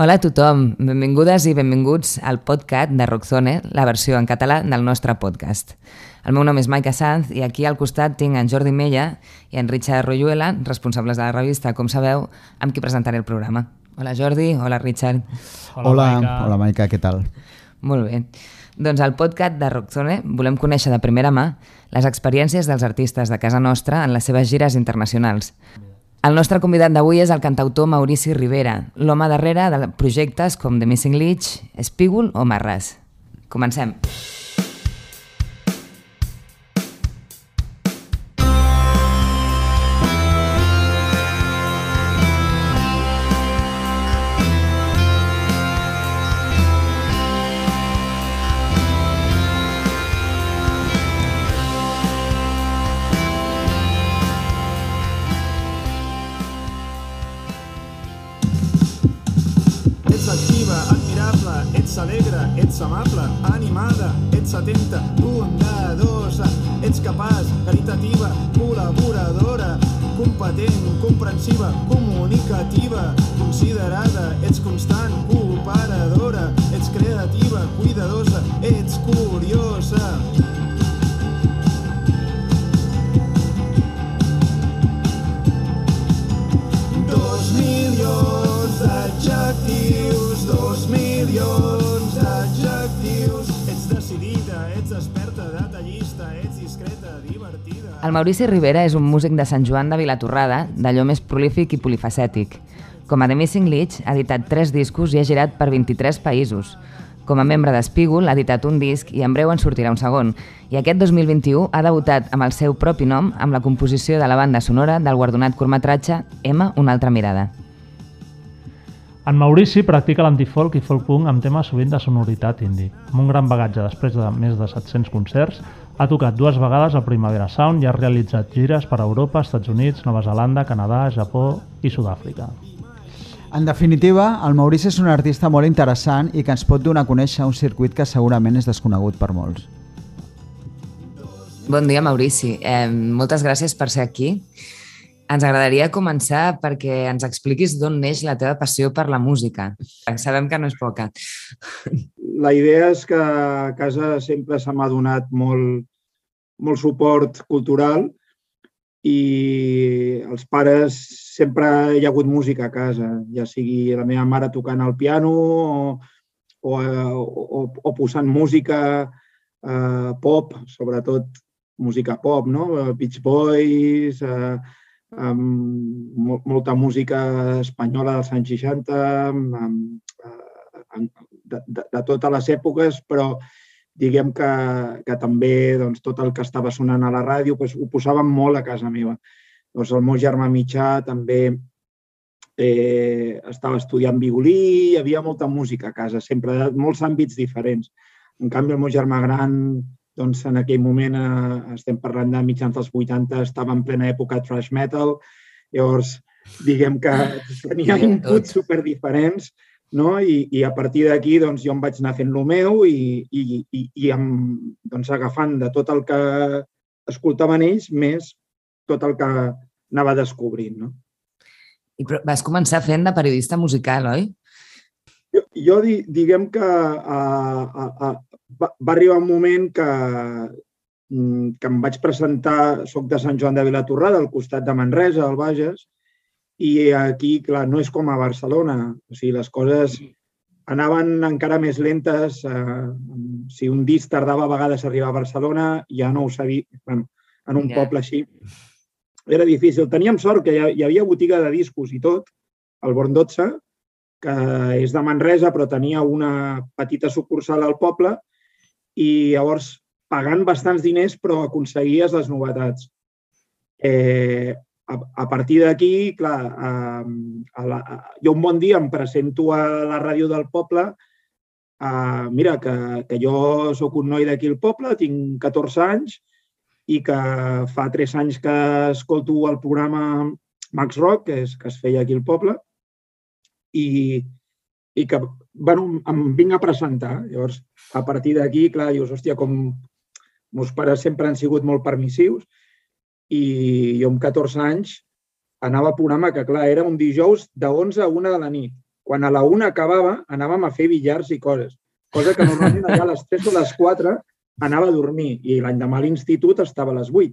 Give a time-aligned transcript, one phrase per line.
[0.00, 4.80] Hola a tothom, benvingudes i benvinguts al podcast de Rockzone, la versió en català del
[4.80, 5.74] nostre podcast.
[6.24, 9.18] El meu nom és Maica Sanz i aquí al costat tinc en Jordi Mella
[9.52, 12.30] i en Richard Royuela, responsables de la revista, com sabeu,
[12.64, 13.66] amb qui presentaré el programa.
[14.00, 15.20] Hola Jordi, hola Richard.
[15.74, 16.32] Hola, hola Maica.
[16.46, 17.20] Hola Maica, què tal?
[17.84, 18.24] Molt bé.
[18.80, 21.50] Doncs al podcast de Rockzone volem conèixer de primera mà
[21.92, 25.52] les experiències dels artistes de casa nostra en les seves gires internacionals.
[26.20, 30.88] El nostre convidat d'avui és el cantautor Maurici Rivera, l'home darrere de projectes com The
[30.90, 31.48] Missing Leech,
[31.80, 32.98] Espígol o Marras.
[33.48, 33.96] Comencem.
[33.96, 34.39] Comencem.
[98.02, 101.78] El Maurici Rivera és un músic de Sant Joan de Vilatorrada, d'allò més prolífic i
[101.78, 102.56] polifacètic.
[103.10, 106.72] Com a The Missing Leech, ha editat tres discos i ha girat per 23 països.
[107.28, 110.34] Com a membre d'Espígol, ha editat un disc i en breu en sortirà un segon.
[110.72, 114.40] I aquest 2021 ha debutat amb el seu propi nom amb la composició de la
[114.40, 117.50] banda sonora del guardonat curtmetratge Emma, una altra mirada.
[119.28, 122.88] En Maurici practica l'antifolk i folk punk amb temes sovint de sonoritat indie.
[123.10, 125.58] Amb un gran bagatge després de més de 700 concerts,
[126.00, 130.06] ha tocat dues vegades al Primavera Sound i ha realitzat gires per Europa, Estats Units,
[130.06, 132.48] Nova Zelanda, Canadà, Japó i Sud-àfrica.
[133.52, 137.10] En definitiva, el Maurici és un artista molt interessant i que ens pot donar a
[137.10, 139.68] conèixer un circuit que segurament és desconegut per molts.
[141.68, 142.56] Bon dia, Maurici.
[142.62, 144.38] Eh, moltes gràcies per ser aquí.
[145.30, 149.68] Ens agradaria començar perquè ens expliquis d'on neix la teva passió per la música.
[150.18, 151.06] Sabem que no és poca.
[152.40, 155.84] La idea és que a casa sempre se m'ha donat molt,
[156.58, 158.08] molt suport cultural
[159.06, 160.96] i els pares
[161.36, 165.30] sempre hi ha hagut música a casa, ja sigui la meva mare tocant el piano
[165.30, 165.94] o,
[166.60, 171.40] o, o, o posant música eh, pop, sobretot
[171.80, 172.92] música pop, no?
[172.92, 174.58] Beach Boys, eh,
[175.16, 177.20] amb molta música
[177.60, 179.00] espanyola dels anys 60,
[179.30, 180.28] amb, amb,
[180.94, 181.10] amb,
[181.44, 183.32] de, de, de totes les èpoques, però
[184.00, 184.50] diguem que,
[185.06, 188.60] que també doncs, tot el que estava sonant a la ràdio doncs, ho posàvem molt
[188.60, 189.16] a casa meva.
[189.74, 191.40] Doncs el meu germà mitjà també
[192.56, 194.56] eh, estava estudiant violí,
[194.92, 197.90] hi havia molta música a casa, sempre de molts àmbits diferents.
[198.40, 199.52] En canvi, el meu germà gran,
[200.18, 204.42] doncs, en aquell moment, eh, estem parlant de mitjans dels 80, estava en plena època
[204.46, 205.18] trash metal,
[205.74, 206.18] llavors,
[206.66, 207.14] diguem que
[207.70, 209.52] tenia inputs super diferents
[209.92, 210.18] no?
[210.20, 213.60] I, i a partir d'aquí doncs, jo em vaig anar fent el meu i, i,
[213.74, 214.26] i, i em,
[214.86, 216.20] doncs, agafant de tot el que
[217.10, 218.34] escoltaven ells més
[218.90, 220.78] tot el que anava descobrint.
[220.84, 220.92] No?
[222.00, 224.28] I vas començar fent de periodista musical, oi?
[225.34, 228.10] Jo, jo diguem que a, a, a,
[228.60, 229.88] va, va arribar un moment que,
[231.14, 235.26] mm, que em vaig presentar, soc de Sant Joan de Vilatorrada, al costat de Manresa,
[235.26, 235.86] al Bages,
[236.60, 238.76] i aquí, clar, no és com a Barcelona.
[238.92, 239.96] O sigui, les coses
[240.70, 242.42] anaven encara més lentes.
[242.44, 242.82] Eh,
[243.50, 246.66] si un disc tardava a vegades a arribar a Barcelona, ja no ho sabia.
[246.84, 247.08] Bueno,
[247.48, 247.80] en un yeah.
[247.80, 248.26] poble així
[249.30, 249.88] era difícil.
[249.90, 252.28] Teníem sort que hi havia botiga de discos i tot,
[252.84, 253.48] al Born 12,
[254.20, 254.34] que
[254.78, 258.16] és de Manresa, però tenia una petita sucursal al poble
[259.00, 259.78] i llavors
[260.10, 262.88] pagant bastants diners però aconseguies les novetats.
[263.80, 264.54] Eh,
[264.90, 266.70] a, a partir d'aquí, clar, a,
[267.54, 270.90] a la, a, jo un bon dia em presento a la ràdio del poble,
[271.80, 271.92] a,
[272.30, 272.74] mira, que,
[273.08, 276.18] que jo sóc un noi d'aquí al poble, tinc 14 anys
[276.90, 277.20] i que
[277.70, 278.56] fa 3 anys que
[278.90, 280.02] escolto el programa
[280.76, 282.58] Max Rock, que, és, que es feia aquí al poble,
[283.72, 284.22] i,
[284.94, 285.20] i que
[285.52, 287.20] bueno, em vinc a presentar.
[287.28, 287.60] Llavors,
[287.94, 289.74] a partir d'aquí, clar, dius, hòstia, com
[290.52, 292.46] meus pares sempre han sigut molt permissius,
[293.30, 294.96] i jo amb 14 anys
[295.62, 298.72] anava al programa que, clar, era un dijous de 11 a 1 de la nit,
[299.04, 301.76] quan a la una acabava, anàvem a fer billars i coses.
[302.10, 304.16] Cosa que normalment allà a les 3 o les 4
[304.66, 307.30] anava a dormir i l'endemà a l'institut estava a les 8.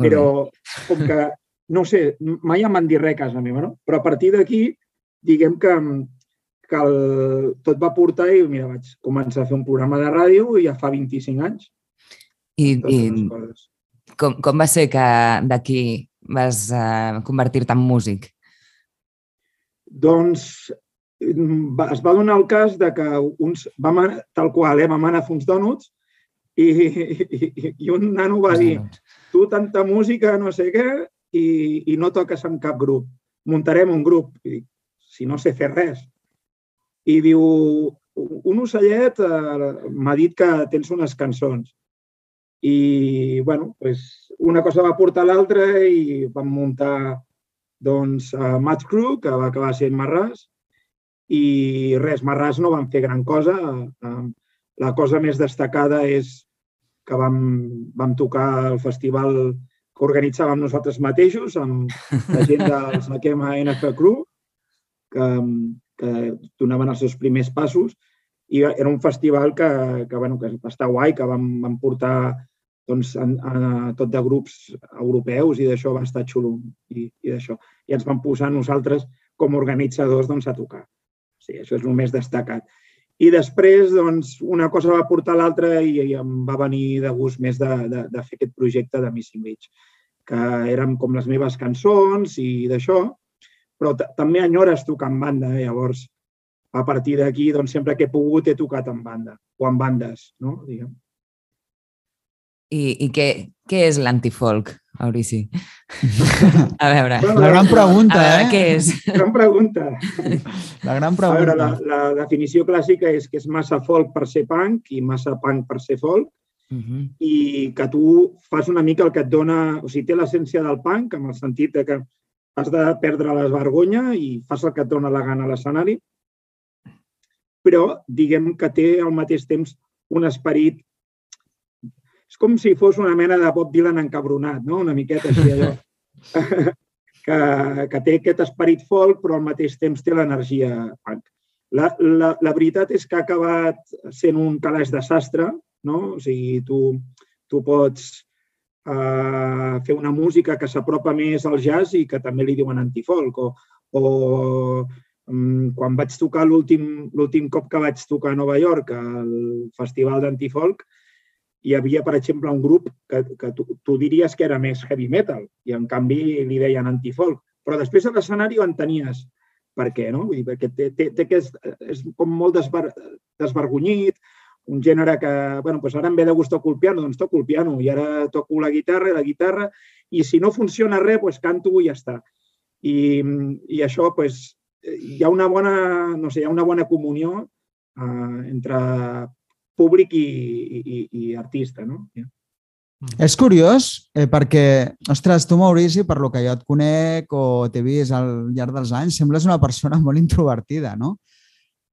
[0.00, 0.24] Però
[0.88, 1.20] com que,
[1.76, 3.72] no sé, mai em van dir res a casa meva, no?
[3.86, 4.62] Però a partir d'aquí,
[5.22, 5.74] diguem que,
[6.68, 10.56] que el, tot va portar i, mira, vaig començar a fer un programa de ràdio
[10.58, 11.70] i ja fa 25 anys.
[12.60, 12.98] I, i
[14.20, 15.06] com, com va ser que
[15.48, 15.80] d'aquí
[16.36, 18.28] vas uh, convertir-te en músic?
[19.90, 20.70] Doncs
[21.76, 23.06] va, es va donar el cas de que
[23.38, 24.02] uns, vam,
[24.36, 25.90] tal qual, eh, vam anar a uns dònuts
[26.56, 28.78] i, i, i un nano va dir
[29.32, 30.86] tu tanta música, no sé què,
[31.32, 31.46] i,
[31.92, 33.06] i no toques en cap grup.
[33.46, 34.34] Muntarem un grup.
[34.44, 34.62] I
[35.10, 36.02] si no sé fer res.
[37.10, 37.42] I diu,
[38.20, 41.72] un ocellet eh, m'ha dit que tens unes cançons.
[42.62, 44.04] I, bueno, pues,
[44.38, 46.96] una cosa va portar l'altra i vam muntar
[47.80, 50.44] doncs, a Match Crew, que va acabar sent Marràs,
[51.32, 53.56] i res, Marràs no van fer gran cosa.
[53.56, 54.22] Eh,
[54.80, 56.40] la cosa més destacada és
[57.08, 57.38] que vam,
[57.96, 59.34] vam tocar el festival
[59.96, 61.90] que organitzàvem nosaltres mateixos amb
[62.34, 64.20] la gent del Saquema NF Crew,
[65.12, 65.28] que,
[66.00, 66.12] que
[66.60, 67.96] donaven els seus primers passos
[68.50, 69.68] i era un festival que,
[70.10, 72.14] que, bueno, que estar guai, que vam, vam portar
[72.90, 74.56] doncs, a, a, tot de grups
[74.98, 76.56] europeus i d'això va estar xulo
[76.90, 77.54] i, i d'això.
[77.86, 79.06] I ens vam posar nosaltres
[79.38, 80.82] com a organitzadors doncs, a tocar.
[81.40, 82.66] Sí, això és el més destacat.
[83.20, 87.40] I després, doncs, una cosa va portar l'altra i, i em va venir de gust
[87.44, 89.70] més de, de, de fer aquest projecte de Missing Beach,
[90.26, 90.42] que
[90.72, 93.02] eren com les meves cançons i d'això,
[93.80, 95.64] però també enyores tocar en banda, eh?
[95.64, 96.04] llavors
[96.72, 100.34] a partir d'aquí, doncs, sempre que he pogut he tocat en banda, o en bandes,
[100.38, 100.60] no?
[100.68, 100.92] Diguem.
[102.70, 103.26] I, i què,
[103.66, 105.40] què és l'antifolk, Maurici?
[106.84, 107.18] A veure.
[107.26, 108.50] La gran pregunta, a veure, eh?
[108.52, 108.90] què és?
[109.08, 109.88] Gran pregunta.
[110.86, 111.88] La gran A veure, la, pregunta.
[111.90, 115.80] la definició clàssica és que és massa folk per ser punk i massa punk per
[115.82, 116.30] ser folk
[116.70, 117.08] Uh -huh.
[117.18, 119.80] i que tu fas una mica el que et dona...
[119.82, 121.96] O sigui, té l'essència del punk, en el sentit de que
[122.58, 125.96] has de perdre la vergonya i fas el que et dona la gana a l'escenari,
[127.64, 129.76] però diguem que té al mateix temps
[130.10, 130.80] un esperit
[132.30, 134.78] és com si fos una mena de Bob Dylan encabronat, no?
[134.84, 135.72] una miqueta així allò.
[137.26, 137.38] que,
[137.90, 140.70] que té aquest esperit folk, però al mateix temps té l'energia
[141.02, 141.24] punk.
[141.74, 143.82] La, la, la veritat és que ha acabat
[144.14, 145.48] sent un calaix de sastre,
[145.86, 146.00] no?
[146.14, 146.94] O sigui, tu,
[147.50, 148.08] tu pots
[148.86, 153.38] uh, fer una música que s'apropa més al jazz i que també li diuen antifolk,
[153.38, 153.52] o,
[153.92, 154.02] o
[155.30, 160.86] um, quan vaig tocar l'últim cop que vaig tocar a Nova York, al Festival d'Antifolk,
[161.62, 165.08] hi havia, per exemple, un grup que, que tu, tu diries que era més heavy
[165.12, 167.42] metal i, en canvi, li deien antifolk.
[167.66, 169.26] Però després a l'escenari ho entenies
[169.76, 170.24] per què, no?
[170.28, 172.88] Vull dir, perquè té, té, té aquest, és com molt desver,
[173.40, 174.16] desvergonyit,
[174.70, 175.32] un gènere que,
[175.64, 177.88] bueno, doncs ara em ve de gust tocar el piano, doncs toco el piano i
[177.90, 179.68] ara toco la guitarra i la guitarra
[180.10, 182.20] i si no funciona res, doncs canto i ja està.
[182.86, 183.20] I,
[183.68, 184.54] i això, doncs,
[184.86, 185.74] hi ha una bona,
[186.16, 188.78] no sé, hi ha una bona comunió eh, entre
[189.76, 190.26] públic i,
[190.80, 192.06] i, i artista, no?
[192.14, 192.28] Yeah.
[193.16, 194.64] És curiós, eh, perquè,
[195.08, 198.92] ostres, tu, Maurici, per lo que jo et conec o t'he vist al llarg dels
[198.92, 201.16] anys, sembles una persona molt introvertida, no?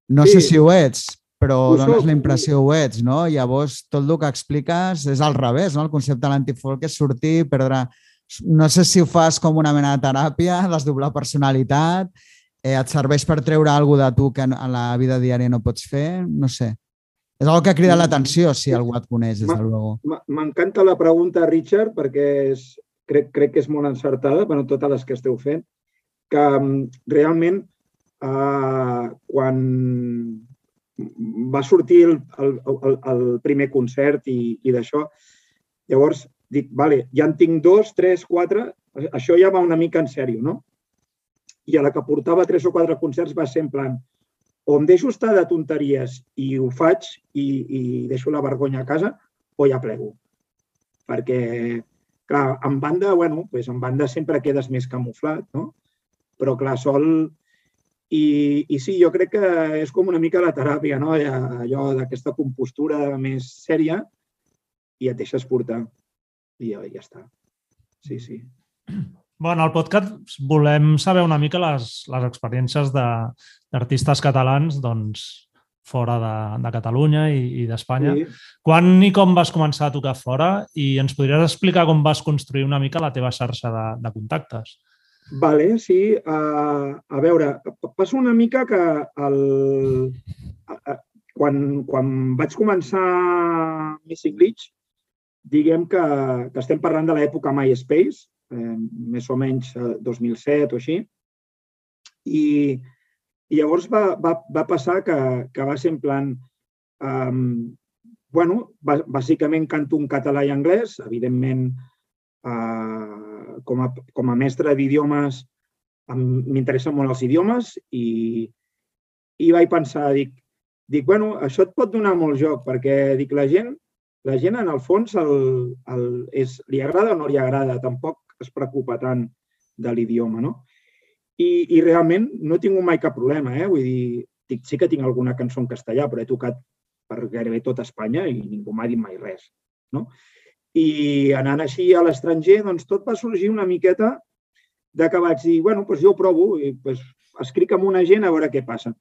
[0.08, 0.36] No Sí.
[0.36, 1.06] sé si ho ets,
[1.38, 3.22] però Ho dones la impressió ho ets, no?
[3.30, 5.84] Llavors, tot el que expliques és al revés, no?
[5.86, 7.86] El concepte de l'antifolk és sortir, perdre...
[8.44, 12.10] No sé si ho fas com una mena de teràpia, desdoblar personalitat,
[12.60, 15.86] eh, et serveix per treure alguna de tu que a la vida diària no pots
[15.88, 16.74] fer, no sé.
[17.38, 19.94] És algo que ha cridat l'atenció, si algú et coneix, des de luego.
[20.26, 22.66] M'encanta la pregunta, Richard, perquè és,
[23.08, 25.62] crec, crec que és molt encertada, bueno, totes les que esteu fent,
[26.28, 27.62] que mm, realment
[28.26, 29.62] eh, quan
[31.54, 35.04] va sortir el, el, el, el primer concert i, i d'això,
[35.88, 38.70] llavors dic, vale, ja en tinc dos, tres, quatre,
[39.12, 40.58] això ja va una mica en sèrio, no?
[41.68, 43.98] I a la que portava tres o quatre concerts va ser en plan,
[44.68, 48.88] o em deixo estar de tonteries i ho faig i, i deixo la vergonya a
[48.88, 49.14] casa,
[49.56, 50.12] o ja plego.
[51.08, 51.38] Perquè,
[52.28, 55.72] clar, en banda, bueno, pues en banda sempre quedes més camuflat, no?
[56.38, 57.06] Però, clar, sol...
[58.10, 59.48] I, I sí, jo crec que
[59.82, 61.12] és com una mica la teràpia, no?
[61.12, 64.00] Allò d'aquesta compostura més sèria
[65.00, 65.82] i et deixes portar.
[66.58, 67.26] I ja, ja està.
[68.00, 68.40] Sí, sí.
[69.38, 73.28] Bueno, al podcast volem saber una mica les, les experiències de-
[73.70, 75.26] d'artistes catalans doncs,
[75.88, 76.32] fora de,
[76.64, 78.14] de Catalunya i, i d'Espanya.
[78.16, 78.24] Sí.
[78.66, 82.64] Quan i com vas començar a tocar fora i ens podries explicar com vas construir
[82.66, 84.74] una mica la teva xarxa de, de contactes?
[85.30, 86.16] Vale, sí.
[86.16, 87.52] Uh, a veure,
[87.96, 88.80] passa una mica que
[89.26, 89.38] el,
[90.72, 90.96] uh,
[91.38, 93.04] quan, quan vaig començar
[94.08, 94.70] Missing Glitch,
[95.48, 96.04] diguem que,
[96.52, 98.76] que estem parlant de l'època MySpace, eh,
[99.14, 99.70] més o menys
[100.04, 100.98] 2007 o així,
[102.28, 102.44] i,
[103.48, 105.18] i llavors va, va, va passar que,
[105.54, 106.32] que va ser en plan...
[106.98, 107.76] Um,
[108.34, 111.62] bueno, bàsicament canto un català i anglès, evidentment
[112.44, 113.27] uh,
[113.64, 115.42] com, a, com a mestre d'idiomes
[116.08, 118.48] m'interessen molt els idiomes i,
[119.44, 120.32] i vaig pensar, dic,
[120.88, 123.74] dic, bueno, això et pot donar molt joc perquè dic, la gent
[124.28, 128.36] la gent, en el fons, el, el, és, li agrada o no li agrada, tampoc
[128.42, 129.26] es preocupa tant
[129.78, 130.52] de l'idioma, no?
[131.38, 133.68] I, I realment no he tingut mai cap problema, eh?
[133.70, 136.58] Vull dir, dic, sí que tinc alguna cançó en castellà, però he tocat
[137.08, 139.46] per gairebé tot Espanya i ningú m'ha dit mai res,
[139.94, 140.08] no?
[140.78, 144.16] I anant així a l'estranger, doncs tot va sorgir una miqueta
[144.98, 147.02] de que vaig dir, bueno, doncs jo ho provo, i doncs
[147.44, 148.92] escric amb una gent a veure què passa.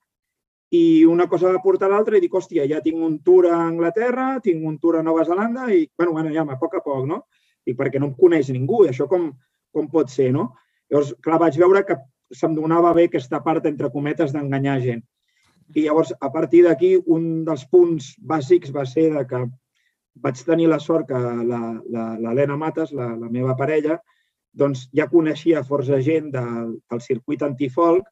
[0.77, 4.27] I una cosa va portar l'altra i dic, hòstia, ja tinc un tour a Anglaterra,
[4.43, 7.21] tinc un tour a Nova Zelanda i, bueno, bueno ja, a poc a poc, no?
[7.67, 9.29] I perquè no em coneix ningú, i això com,
[9.73, 10.49] com pot ser, no?
[10.91, 11.97] Llavors, clar, vaig veure que
[12.35, 15.05] se'm donava bé aquesta part, entre cometes, d'enganyar gent.
[15.75, 19.43] I llavors, a partir d'aquí, un dels punts bàsics va ser de que
[20.23, 23.99] vaig tenir la sort que l'Helena Mates, la, la meva parella,
[24.57, 28.07] doncs ja coneixia força gent del, del circuit antifolk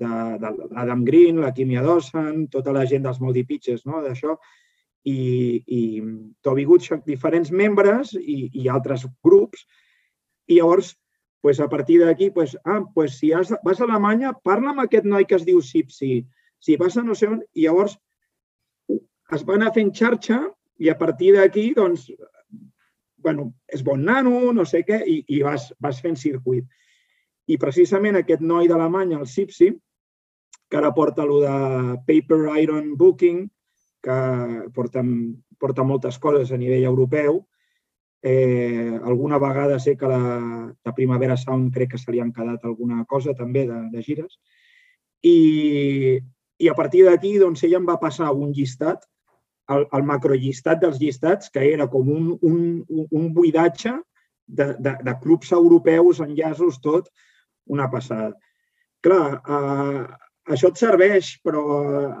[0.00, 4.02] de, de l'Adam Green, la Kimia Dawson, tota la gent dels Moldy Pitches, no?
[4.04, 4.36] d'això,
[5.08, 5.80] i, i
[6.44, 9.64] Toby Goodchuck, diferents membres i, i altres grups.
[10.50, 10.94] I llavors,
[11.40, 15.08] pues, a partir d'aquí, pues, ah, pues, si has, vas a Alemanya, parla amb aquest
[15.08, 16.24] noi que es diu Sipsi.
[16.60, 17.96] Si vas a no sé on, i llavors
[19.32, 20.42] es va anar fent xarxa
[20.80, 22.08] i a partir d'aquí, doncs,
[23.20, 26.64] bueno, és bon nano, no sé què, i, i vas, vas fent circuit.
[27.50, 29.70] I precisament aquest noi d'Alemanya, el Sipsi,
[30.70, 31.54] que ara porta el de
[32.06, 33.44] Paper Iron Booking,
[34.00, 34.18] que
[34.72, 35.04] porta,
[35.60, 37.42] porta moltes coses a nivell europeu.
[38.22, 42.64] Eh, alguna vegada sé que la, la Primavera Sound crec que se li han quedat
[42.64, 44.38] alguna cosa també de, de gires.
[45.20, 46.20] I,
[46.56, 49.04] i a partir d'aquí doncs, ella em va passar un llistat,
[49.74, 53.94] el, el macrollistat dels llistats, que era com un, un, un buidatge
[54.46, 57.10] de, de, de clubs europeus, enllaços, tot,
[57.70, 58.34] una passada.
[59.04, 60.02] Clar, eh,
[60.50, 61.62] això et serveix, però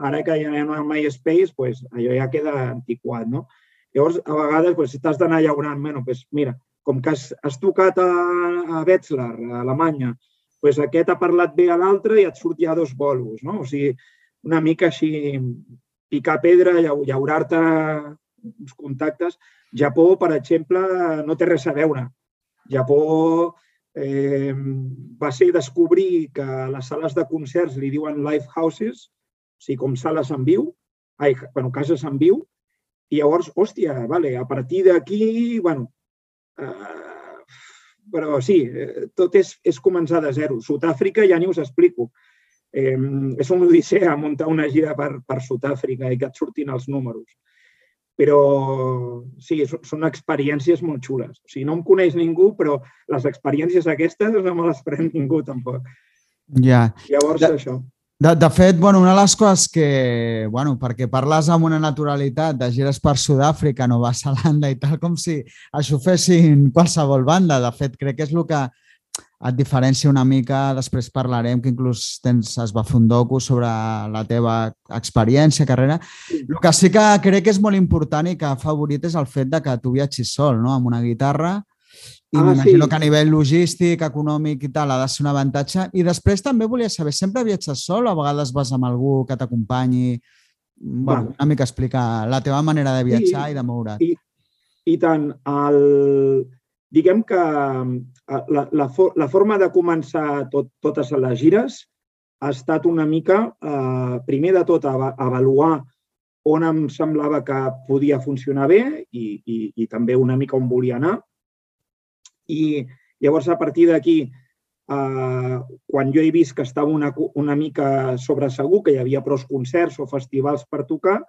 [0.06, 3.46] ara que ja anem a MySpace, pues, allò ja queda antiquat, no?
[3.94, 6.54] Llavors, a vegades, pues, si t'has d'anar llaurant, bueno, pues, mira,
[6.86, 8.10] com que has, has tocat a,
[8.78, 10.14] a Wetzlar, a Alemanya,
[10.62, 13.60] pues, aquest ha parlat bé a l'altre i et surt ja dos bolos, no?
[13.64, 13.96] O sigui,
[14.46, 15.36] una mica així,
[16.10, 17.60] picar pedra, llaurar-te
[18.50, 19.38] uns contactes.
[19.72, 20.80] Japó, per exemple,
[21.26, 22.08] no té res a veure.
[22.70, 23.00] Japó
[23.94, 24.54] eh,
[25.22, 29.08] va ser descobrir que les sales de concerts li diuen live houses,
[29.60, 30.70] o sigui, com sales en viu,
[31.20, 32.40] ai, bueno, cases en viu,
[33.10, 35.88] i llavors, hòstia, vale, a partir d'aquí, bueno,
[36.58, 37.00] eh,
[38.10, 40.60] però sí, eh, tot és, és començar de zero.
[40.62, 42.10] Sud-àfrica ja ni us explico.
[42.70, 42.96] Eh,
[43.42, 47.26] és un odissea muntar una gira per, per Sud-àfrica i que et surtin els números
[48.20, 48.40] però
[49.40, 51.38] sí, són experiències molt xules.
[51.40, 52.76] O sigui, no em coneix ningú, però
[53.08, 55.86] les experiències aquestes no me les pren ningú tampoc.
[56.60, 56.90] Ja.
[57.08, 57.78] Llavors, de, això.
[58.20, 62.58] De, de fet, bueno, una de les coses que, bueno, perquè parles amb una naturalitat
[62.60, 65.38] de gires per Sud-àfrica, Nova Zelanda i tal, com si
[65.72, 67.56] això fessin qualsevol banda.
[67.64, 68.66] De fet, crec que és el que
[69.48, 73.70] et diferència una mica, després parlarem, que inclús tens, es va fer un docu sobre
[74.12, 74.56] la teva
[74.92, 75.96] experiència, carrera.
[76.36, 79.28] El que sí que crec que és molt important i que ha favorit és el
[79.30, 81.56] fet de que tu viatgis sol, no?, amb una guitarra,
[82.30, 82.88] i ah, m'imagino sí.
[82.90, 85.88] que a nivell logístic, econòmic i tal ha de ser un avantatge.
[85.98, 89.38] I després també volia saber, sempre viatges sol o a vegades vas amb algú que
[89.40, 90.20] t'acompanyi?
[90.80, 94.04] Bueno, una mica explicar la teva manera de viatjar i, i de moure't.
[94.04, 94.14] I,
[94.92, 95.26] I tant.
[95.50, 95.80] El,
[96.90, 101.80] diguem que eh, la, la, la forma de començar tot, totes les gires
[102.40, 105.80] ha estat una mica, eh, primer de tot, avaluar
[106.50, 108.80] on em semblava que podia funcionar bé
[109.12, 111.18] i, i, i també una mica on volia anar.
[112.48, 112.86] I
[113.20, 114.18] llavors, a partir d'aquí,
[114.90, 119.38] eh, quan jo he vist que estava una, una mica sobresegur, que hi havia prou
[119.48, 121.20] concerts o festivals per tocar,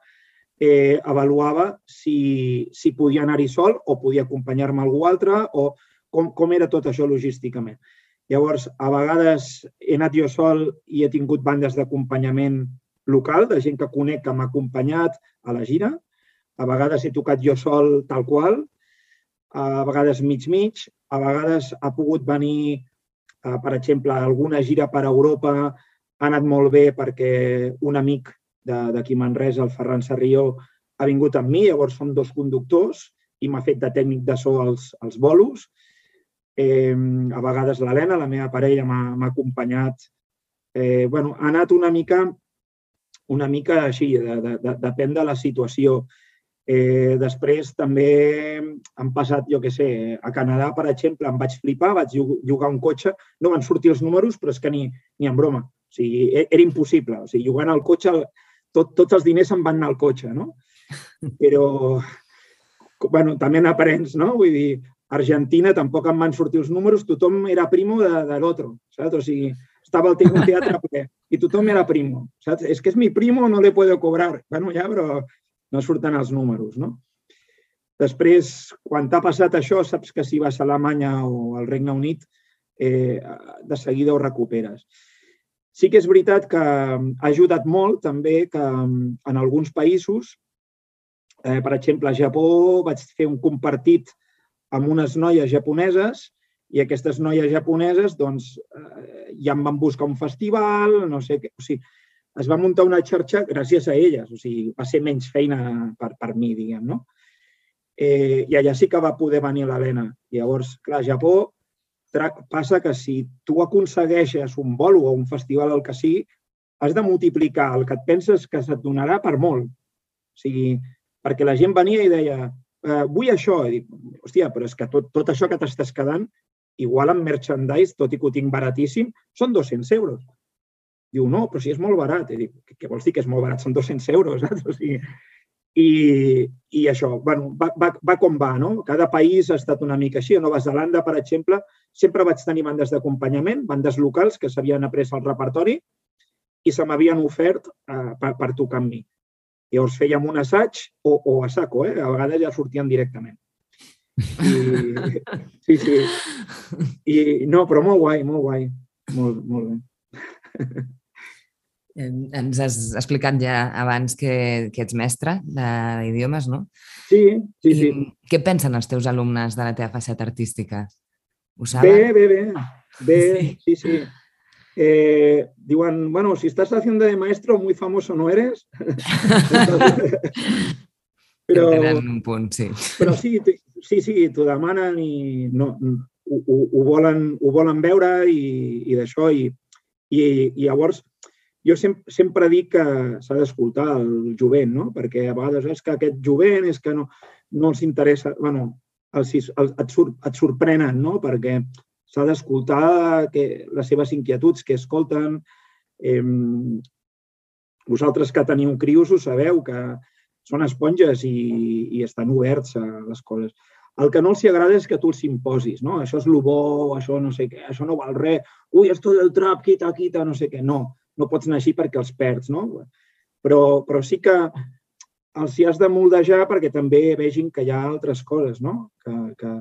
[1.03, 5.71] avaluava si, si podia anar-hi sol o podia acompanyar-me algú altre o
[6.11, 7.79] com, com era tot això logísticament.
[8.29, 12.61] Llavors, a vegades he anat jo sol i he tingut bandes d'acompanyament
[13.07, 15.91] local, de gent que conec que m'ha acompanyat a la gira.
[16.61, 18.61] A vegades he tocat jo sol tal qual,
[19.51, 22.85] a vegades mig-mig, a vegades ha pogut venir
[23.43, 27.31] Eh, per exemple, alguna gira per Europa ha anat molt bé perquè
[27.81, 28.29] un amic
[28.67, 30.55] d'aquí Manresa, el Ferran Sarrió,
[30.97, 33.07] ha vingut amb mi, llavors som dos conductors
[33.41, 35.65] i m'ha fet de tècnic de so als, als bolos.
[36.57, 40.09] Eh, a vegades l'Helena, la meva parella, m'ha acompanyat.
[40.73, 42.27] Eh, bueno, ha anat una mica
[43.31, 46.01] una mica així, de, de, de, depèn de la situació.
[46.71, 48.09] Eh, després també
[48.61, 49.87] han passat, jo què sé,
[50.21, 54.03] a Canadà, per exemple, em vaig flipar, vaig llogar un cotxe, no van sortir els
[54.05, 54.85] números, però és que ni,
[55.19, 55.63] ni en broma.
[55.63, 57.23] O sigui, e, era impossible.
[57.23, 58.13] O sigui, jugant al cotxe,
[58.75, 60.51] tot, tots els diners se'n van anar al cotxe, no?
[61.41, 61.65] Però,
[63.09, 64.33] bueno, també n'aprens, no?
[64.39, 64.69] Vull dir,
[65.11, 69.17] Argentina tampoc em van sortir els números, tothom era primo de, de l'altre, saps?
[69.19, 69.51] O sigui,
[69.83, 72.63] estava al teatre ple i tothom era primo, saps?
[72.63, 74.33] És que és mi primo, no le puedo cobrar.
[74.49, 75.21] Bueno, ja, però
[75.71, 76.95] no surten els números, no?
[78.01, 82.23] Després, quan t'ha passat això, saps que si vas a Alemanya o al Regne Unit,
[82.79, 83.19] eh,
[83.61, 84.87] de seguida ho recuperes.
[85.71, 90.35] Sí que és veritat que ha ajudat molt també que en alguns països,
[91.45, 94.11] eh, per exemple, a Japó vaig fer un compartit
[94.71, 96.29] amb unes noies japoneses
[96.71, 101.51] i aquestes noies japoneses doncs, eh, ja em van buscar un festival, no sé què.
[101.55, 101.81] O sigui,
[102.39, 105.57] es va muntar una xarxa gràcies a elles, o sigui, va ser menys feina
[105.99, 107.01] per, per mi, diguem, no?
[107.97, 110.07] Eh, I allà sí que va poder venir l'Helena.
[110.31, 111.33] Llavors, clar, a Japó
[112.51, 116.25] passa que si tu aconsegueixes un vol o un festival el que sigui,
[116.81, 119.67] has de multiplicar el que et penses que se't donarà per molt.
[119.69, 120.79] O sigui,
[121.23, 122.49] perquè la gent venia i deia,
[122.87, 123.61] eh, vull això.
[123.67, 123.89] I dic,
[124.25, 126.25] hòstia, però és que tot, tot això que t'estàs quedant,
[126.81, 130.23] igual amb merchandise, tot i que ho tinc baratíssim, són 200 euros.
[131.13, 132.31] Diu, no, però si és molt barat.
[132.31, 133.61] I dic, què vols dir que és molt barat?
[133.63, 134.41] Són 200 euros.
[134.69, 134.97] O sigui,
[135.75, 138.81] i, I això, bueno, va, va, va com va, no?
[138.87, 140.35] Cada país ha estat una mica així.
[140.35, 141.61] A Nova Zelanda, per exemple,
[141.91, 145.79] sempre vaig tenir bandes d'acompanyament, bandes locals que s'havien après al repertori
[146.63, 149.01] i se m'havien ofert eh, per, per tocar amb mi.
[149.71, 151.95] Llavors fèiem un assaig o, o a saco, eh?
[151.99, 153.37] a vegades ja sortien directament.
[154.21, 155.21] I,
[155.65, 155.99] sí, sí.
[157.07, 158.65] I, no, però molt guai, molt guai.
[159.15, 160.91] Molt, molt bé.
[161.95, 166.65] Ens has explicat ja abans que, que ets mestre d'idiomes, no?
[167.09, 167.89] Sí, sí, sí.
[167.91, 170.85] I què pensen els teus alumnes de la teva faceta artística?
[171.59, 171.91] Ho saben?
[171.91, 172.41] Bé, bé, bé.
[173.07, 173.21] Bé,
[173.65, 173.75] sí, sí.
[173.75, 174.01] sí.
[174.75, 178.67] Eh, diuen, bueno, si estás haciendo de maestro, muy famoso no eres.
[181.45, 182.69] però, tenen un punt, sí.
[182.97, 183.37] Però sí,
[183.83, 188.95] sí, sí, t'ho demanen i no, ho, ho, ho, volen, ho volen veure i, i
[188.95, 189.27] d'això.
[189.31, 189.49] I,
[190.11, 190.21] i,
[190.55, 191.03] I llavors
[191.67, 192.85] jo sempre, sempre dic que
[193.21, 194.89] s'ha d'escoltar el jovent, no?
[194.95, 197.07] perquè a vegades és que aquest jovent és que no,
[197.51, 198.67] no els interessa, bueno,
[199.13, 201.19] els, els, et, sur, et sorprenen, no?
[201.23, 201.59] perquè
[202.11, 205.41] s'ha d'escoltar les seves inquietuds que escolten.
[206.01, 206.23] Eh,
[207.87, 209.83] vosaltres que teniu crios ho sabeu, que
[210.47, 211.35] són esponges i,
[211.97, 213.53] i estan oberts a les coses.
[214.01, 215.99] El que no els agrada és que tu els imposis, no?
[216.01, 218.47] Això és el bo, això no sé què, això no val res.
[218.71, 220.63] Ui, esto del trap, quita, quita, no sé què.
[220.65, 220.79] No,
[221.21, 222.67] no pots anar així perquè els perds, no?
[223.41, 224.35] Però, però sí que
[225.41, 228.91] els hi has de moldejar perquè també vegin que hi ha altres coses, no?
[229.03, 229.53] Que, que,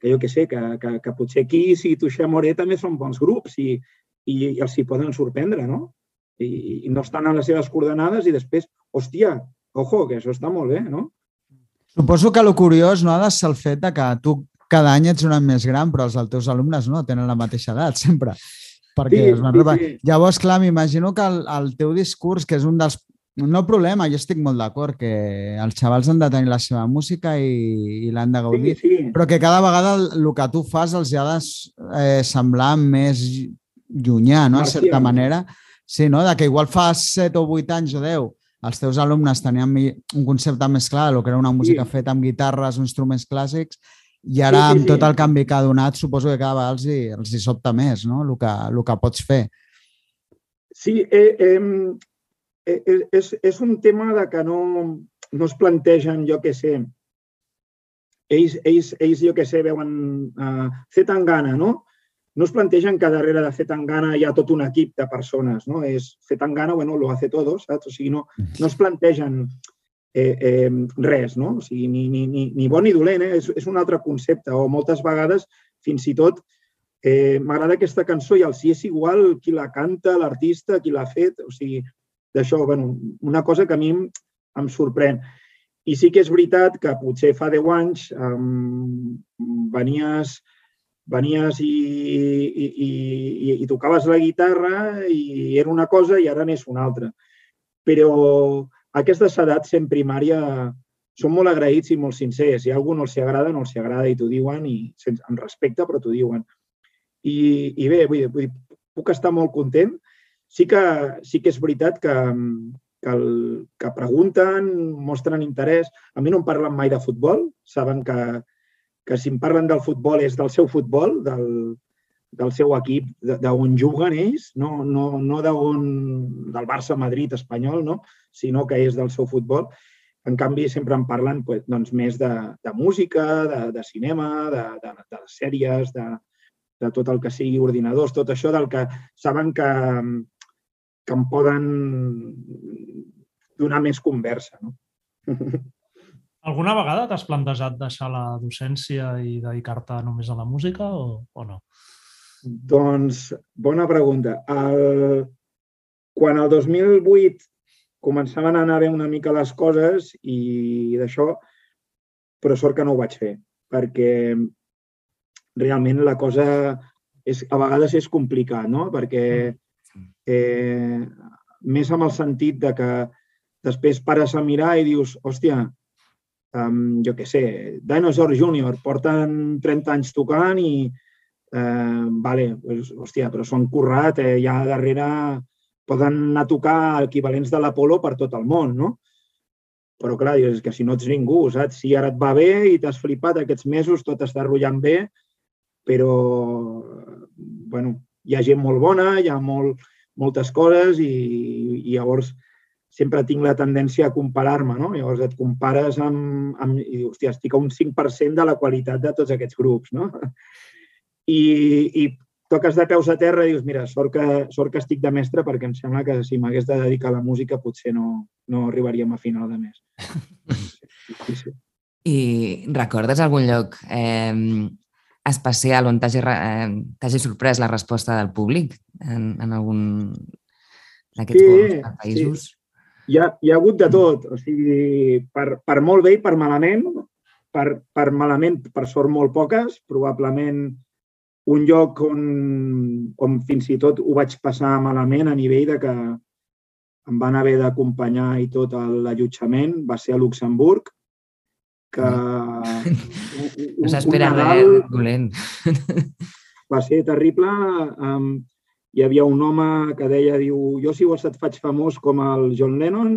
[0.00, 3.20] que jo què sé, que, que, que potser aquí, si Tuixer Moré també són bons
[3.20, 5.90] grups i, i, i els hi poden sorprendre, no?
[6.40, 8.64] I, I no estan a les seves coordenades i després,
[8.96, 9.34] hòstia,
[9.76, 11.10] ojo, que això està molt bé, no?
[11.90, 14.38] Suposo que el curiós no ha de ser el fet de que tu
[14.70, 17.74] cada any ets un any més gran, però els teus alumnes no tenen la mateixa
[17.74, 18.36] edat, sempre
[19.00, 19.92] perquè sí, es van sí, sí.
[20.06, 23.00] Llavors, clar, m'imagino que el, el teu discurs, que és un dels...
[23.40, 25.10] No problema, jo estic molt d'acord que
[25.62, 28.98] els xavals han de tenir la seva música i, i l'han de gaudir, sí, sí.
[29.14, 31.38] però que cada vegada el, el que tu fas els ha de
[32.02, 33.22] eh, semblar més
[33.88, 34.60] llunyà, no?
[34.60, 35.44] En certa manera.
[35.86, 36.20] Sí, no?
[36.26, 38.28] De que igual fa 7 o 8 anys o 10
[38.68, 41.92] els teus alumnes tenien un concepte més clar del que era una música sí.
[41.94, 43.80] feta amb guitarres o instruments clàssics
[44.22, 46.74] i ara, sí, sí, amb tot el canvi que ha donat, suposo que cada vegada
[46.74, 48.22] els hi, els hi sobta més no?
[48.26, 49.42] el, que, el que pots fer.
[50.76, 54.60] Sí, eh, eh, eh, és, és un tema de que no,
[55.32, 56.76] no es plantegen, jo què sé,
[58.30, 59.90] ells, ells, ells jo què sé, veuen
[60.38, 61.72] uh, Zetangana, no?
[62.38, 65.82] No es plantegen que darrere de Zetangana hi ha tot un equip de persones, no?
[65.84, 67.90] És Zetangana, bueno, lo hace todo, saps?
[67.90, 69.42] O sigui, no, no es plantegen
[70.14, 71.56] eh, eh, res, no?
[71.58, 73.36] O sigui, ni, ni, ni, ni bon ni dolent, eh?
[73.38, 74.52] és, és un altre concepte.
[74.54, 75.46] O moltes vegades,
[75.84, 76.42] fins i tot,
[77.02, 81.06] eh, m'agrada aquesta cançó i el si és igual qui la canta, l'artista, qui l'ha
[81.08, 81.82] fet, o sigui,
[82.34, 84.06] d'això, bueno, una cosa que a mi em,
[84.58, 85.20] em sorprèn.
[85.88, 89.16] I sí que és veritat que potser fa 10 anys um,
[89.72, 90.40] venies
[91.10, 96.66] venies i, i, i, i tocaves la guitarra i era una cosa i ara n'és
[96.70, 97.10] una altra.
[97.82, 98.10] Però
[98.98, 100.40] aquestes edats en primària
[101.20, 102.64] són molt agraïts i molt sincers.
[102.64, 105.40] Si a algú no els agrada, no els agrada i t'ho diuen i sense, amb
[105.42, 106.44] respecte, però t'ho diuen.
[107.22, 107.36] I,
[107.76, 109.92] I bé, vull dir, vull dir, puc estar molt content.
[110.50, 110.82] Sí que,
[111.22, 112.14] sí que és veritat que,
[113.04, 113.26] que, el,
[113.78, 114.70] que pregunten,
[115.10, 115.90] mostren interès.
[116.14, 117.50] A mi no em parlen mai de futbol.
[117.62, 118.40] Saben que,
[119.06, 121.76] que si em parlen del futbol és del seu futbol, del,
[122.30, 125.86] del seu equip, d'on juguen ells, no, no, no d'on,
[126.54, 128.00] del Barça, Madrid, Espanyol, no?
[128.30, 129.66] sinó que és del seu futbol.
[130.28, 132.30] En canvi, sempre en parlen doncs, més de,
[132.62, 136.06] de música, de, de cinema, de, de, de sèries, de,
[136.80, 138.86] de tot el que sigui ordinadors, tot això del que
[139.18, 139.70] saben que,
[141.06, 141.66] que em poden
[143.60, 144.60] donar més conversa.
[144.62, 144.76] No?
[146.50, 151.44] Alguna vegada t'has plantejat deixar la docència i dedicar-te només a la música o, o
[151.44, 151.58] no?
[152.44, 154.40] Doncs, bona pregunta.
[154.48, 155.26] El...
[156.20, 157.46] Quan el 2008
[158.04, 161.30] començaven a anar bé una mica les coses i d'això,
[162.42, 163.34] però sort que no ho vaig fer,
[163.72, 164.10] perquè
[165.60, 166.46] realment la cosa
[167.24, 168.88] és, a vegades és complicat, no?
[168.92, 169.24] Perquè
[170.34, 171.00] eh,
[171.62, 172.90] més amb el sentit de que
[173.64, 175.62] després pares a mirar i dius, hòstia,
[176.56, 177.44] um, jo què sé,
[177.84, 180.88] Dinosaur Junior, porten 30 anys tocant i,
[181.52, 185.06] eh, vale, pues, hòstia, però s'ho han currat, eh, ja darrere
[185.90, 188.98] poden anar a tocar equivalents de l'Apolo per tot el món, no?
[190.00, 191.80] Però clar, és que si no ets ningú, saps?
[191.82, 195.08] Si ara et va bé i t'has flipat aquests mesos, tot està rotllant bé,
[195.84, 196.14] però,
[197.72, 199.82] bueno, hi ha gent molt bona, hi ha molt,
[200.20, 201.10] moltes coses i,
[201.80, 202.32] i llavors
[202.90, 204.92] sempre tinc la tendència a comparar-me, no?
[204.94, 209.02] Llavors et compares amb, amb i dius, hòstia, estic a un 5% de la qualitat
[209.02, 210.10] de tots aquests grups, no?
[211.26, 211.40] I,
[211.94, 212.04] i
[212.50, 215.44] toques de peus a terra i dius, mira, sort que, sort que estic de mestre
[215.46, 219.12] perquè em sembla que si m'hagués de dedicar a la música potser no, no arribaríem
[219.12, 219.82] a final de mes.
[221.26, 221.50] Sí, sí.
[222.06, 222.20] I
[222.72, 224.32] recordes algun lloc eh,
[225.26, 229.82] especial on t'hagi eh, sorprès la resposta del públic en, en algun
[231.18, 232.46] d'aquests sí, països?
[232.46, 232.60] Sí
[233.10, 236.36] hi ha, hi ha hagut de tot, o sigui, per, per molt bé i per
[236.38, 236.84] malament,
[237.50, 240.68] per, per malament, per sort molt poques, probablement
[241.50, 242.20] un lloc on,
[243.18, 245.94] on fins i tot ho vaig passar malament a nivell de que
[247.10, 250.92] em van haver d'acompanyar i tot l'allotjament, va ser a Luxemburg,
[251.90, 252.10] que...
[253.80, 255.30] no s'espera res dolent.
[256.70, 257.50] Va ser terrible.
[257.98, 258.28] Um,
[258.94, 262.52] hi havia un home que deia, diu, jo si vols et faig famós com el
[262.58, 263.16] John Lennon,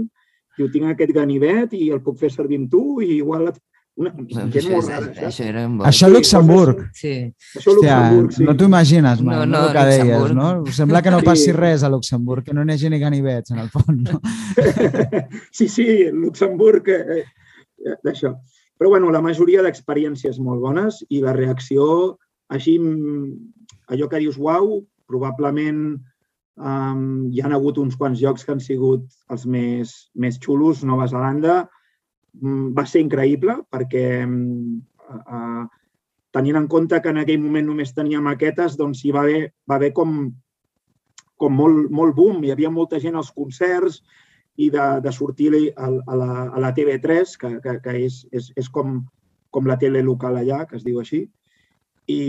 [0.58, 3.62] diu, tinc aquest ganivet i el puc fer servir amb tu i igual et...
[3.94, 6.80] Una, no, això, molt rara, això, això, era un això a Luxemburg.
[6.98, 7.12] Sí.
[7.60, 8.46] Això a Luxemburg, sí.
[8.48, 10.48] No t'ho imagines, man, no, no, el que deies, no?
[10.74, 11.54] Sembla que no passi sí.
[11.54, 14.18] res a Luxemburg, que no n'hi hagi ni ganivets, en el fons, no?
[15.60, 18.34] sí, sí, Luxemburg, eh, eh, d'això.
[18.82, 21.86] Però, bueno, la majoria d'experiències molt bones i la reacció,
[22.50, 22.80] així,
[23.94, 25.86] allò que dius, uau, probablement
[26.58, 30.82] um, hi han hagut uns quants jocs que han sigut els més, més xulos.
[30.82, 31.62] Nova Zelanda
[32.42, 35.66] va ser increïble perquè uh,
[36.34, 39.78] tenint en compte que en aquell moment només tenia maquetes, doncs hi va haver, va
[39.78, 40.32] haver com,
[41.38, 42.42] com molt, molt boom.
[42.44, 44.02] Hi havia molta gent als concerts
[44.58, 48.50] i de, de sortir a, a, la, a la TV3, que, que, que és, és,
[48.58, 49.00] és com,
[49.54, 51.28] com la tele local allà, que es diu així,
[52.10, 52.20] i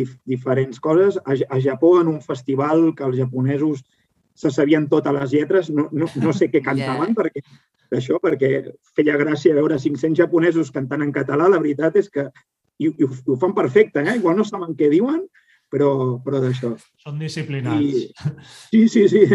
[0.00, 1.20] dif diferents coses.
[1.24, 3.84] A, a Japó, en un festival que els japonesos
[4.40, 7.18] se sabien totes les lletres, no, no, no sé què cantaven, yeah.
[7.18, 7.44] perquè
[7.90, 8.50] d'això, perquè
[8.96, 12.28] feia gràcia veure 500 japonesos cantant en català, la veritat és que
[12.80, 14.16] i, i ho, ho fan perfecte, eh?
[14.16, 15.24] igual no saben què diuen,
[15.70, 15.90] però,
[16.24, 16.72] però d'això.
[17.02, 17.84] Són disciplinats.
[18.72, 19.26] I, sí, sí, sí.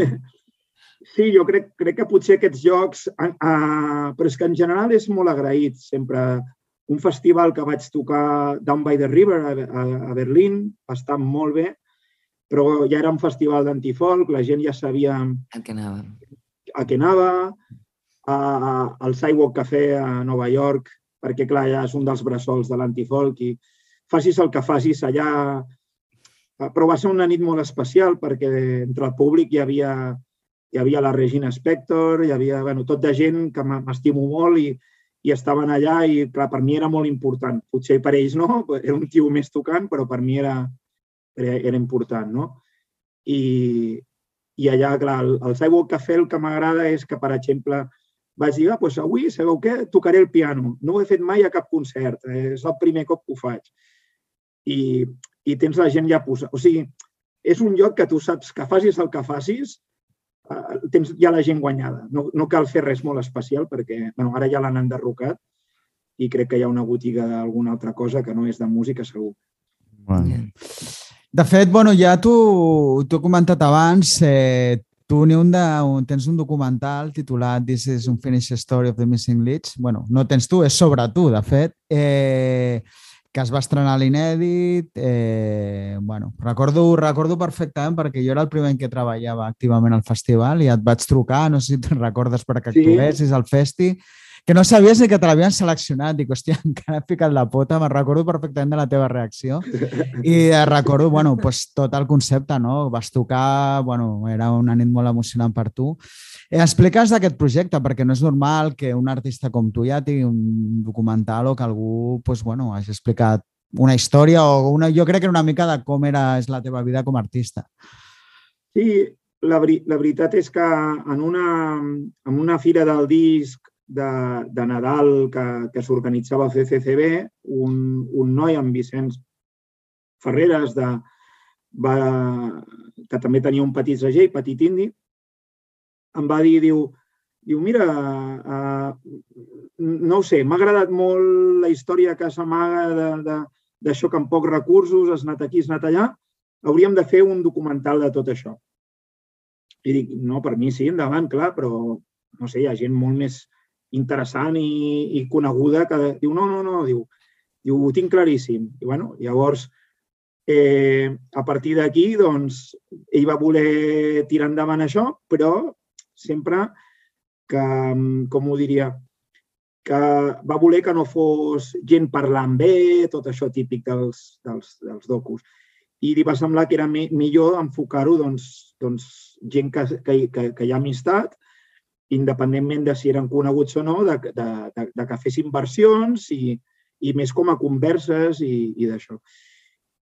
[1.06, 5.06] Sí, jo crec, crec que potser aquests jocs, uh, però és que en general és
[5.13, 6.41] molt agraït sempre
[6.89, 11.20] un festival que vaig tocar Down by the River a, a, a Berlín, va estar
[11.22, 11.68] molt bé,
[12.51, 16.03] però ja era un festival d'antifolk, la gent ja sabia a què anava,
[16.75, 17.29] a què anava
[18.25, 20.91] a, a, al Sidewalk Café a Nova York,
[21.25, 23.55] perquè clar, ja és un dels bressols de l'antifolk i
[24.12, 25.63] facis el que facis allà.
[26.55, 28.49] Però va ser una nit molt especial perquè
[28.86, 29.91] entre el públic hi havia,
[30.71, 34.69] hi havia la Regina Spector, hi havia bueno, tot de gent que m'estimo molt i,
[35.25, 37.60] i estaven allà i, clar, per mi era molt important.
[37.71, 40.62] Potser per ells no, era un tio més tocant, però per mi era,
[41.38, 42.48] era, era important, no?
[43.26, 44.00] I,
[44.62, 47.84] i allà, clar, el, el Sidewalk Café el que m'agrada és que, per exemple,
[48.39, 49.78] vaig dir, ah, doncs avui, sabeu què?
[49.91, 50.76] Tocaré el piano.
[50.82, 52.54] No ho he fet mai a cap concert, eh?
[52.56, 53.63] és el primer cop que ho faig.
[54.65, 54.80] I,
[55.45, 56.52] i tens la gent ja posada.
[56.56, 56.86] O sigui,
[57.45, 59.78] és un lloc que tu saps que facis el que facis,
[60.50, 62.08] eh, tens ja la gent guanyada.
[62.12, 65.39] No, no cal fer res molt especial perquè bueno, ara ja l'han enderrocat
[66.17, 69.04] i crec que hi ha una botiga d'alguna altra cosa que no és de música,
[69.04, 69.34] segur.
[70.06, 70.45] Bueno.
[71.36, 76.30] De fet, bueno, ja t'ho he comentat abans, eh, tu ni un de, un, tens
[76.32, 79.74] un documental titulat This is un Finished Story of the Missing Leads.
[79.76, 81.76] bueno, no tens tu, és sobre tu, de fet.
[81.89, 82.82] Eh,
[83.34, 84.93] que es va estrenar l'inèdit.
[84.95, 90.63] Eh, bueno, recordo, recordo perfectament perquè jo era el primer que treballava activament al festival
[90.63, 92.80] i et vaig trucar, no sé si te'n recordes perquè sí.
[92.80, 93.91] actuessis al festi,
[94.45, 96.15] que no sabies ni que te l'havien seleccionat.
[96.19, 99.60] Dic, hòstia, encara he ficat la pota, me'n recordo perfectament de la teva reacció.
[100.21, 102.91] I recordo, bueno, pues, tot el concepte, no?
[102.93, 105.95] Vas tocar, bueno, era una nit molt emocionant per tu.
[106.51, 110.29] Eh, expliques d'aquest projecte, perquè no és normal que un artista com tu ja tingui
[110.29, 113.41] un documental o que algú pues, bueno, hagi explicat
[113.81, 116.84] una història o una, jo crec que una mica de com era és la teva
[116.86, 117.65] vida com a artista.
[118.75, 119.01] Sí,
[119.41, 121.47] la, la veritat és que en una,
[121.81, 124.10] en una fira del disc de,
[124.52, 127.76] de Nadal que, que s'organitzava a CCCB, un,
[128.13, 129.19] un noi amb Vicenç
[130.24, 130.88] Ferreres, de,
[131.86, 131.95] va,
[133.10, 134.89] que també tenia un petit segell, petit indi,
[136.15, 136.86] em va dir, diu,
[137.45, 138.91] diu mira, uh,
[139.78, 145.12] no ho sé, m'ha agradat molt la història que s'amaga d'això que amb pocs recursos
[145.13, 146.08] has anat aquí, has anat allà,
[146.65, 148.56] hauríem de fer un documental de tot això.
[149.86, 151.69] I dic, no, per mi sí, endavant, clar, però
[152.39, 153.43] no sé, hi ha gent molt més
[153.97, 157.05] interessant i, i coneguda que diu, no, no, no, diu,
[157.65, 158.69] diu ho tinc claríssim.
[158.81, 159.69] I bueno, llavors,
[160.47, 162.75] eh, a partir d'aquí, doncs,
[163.12, 165.55] ell va voler tirar endavant això, però
[166.15, 166.67] sempre
[167.49, 168.91] que, mm, com ho diria,
[169.86, 169.97] que
[170.49, 175.43] va voler que no fos gent parlant bé, tot això típic dels, dels, dels docus.
[176.01, 180.47] I li va semblar que era mi, millor enfocar-ho doncs, doncs, gent que, que, que,
[180.58, 181.38] que hi ha amistat,
[182.13, 186.54] independentment de si eren coneguts o no, de, de, de, de que fessin versions i,
[187.02, 189.18] i més com a converses i, i d'això.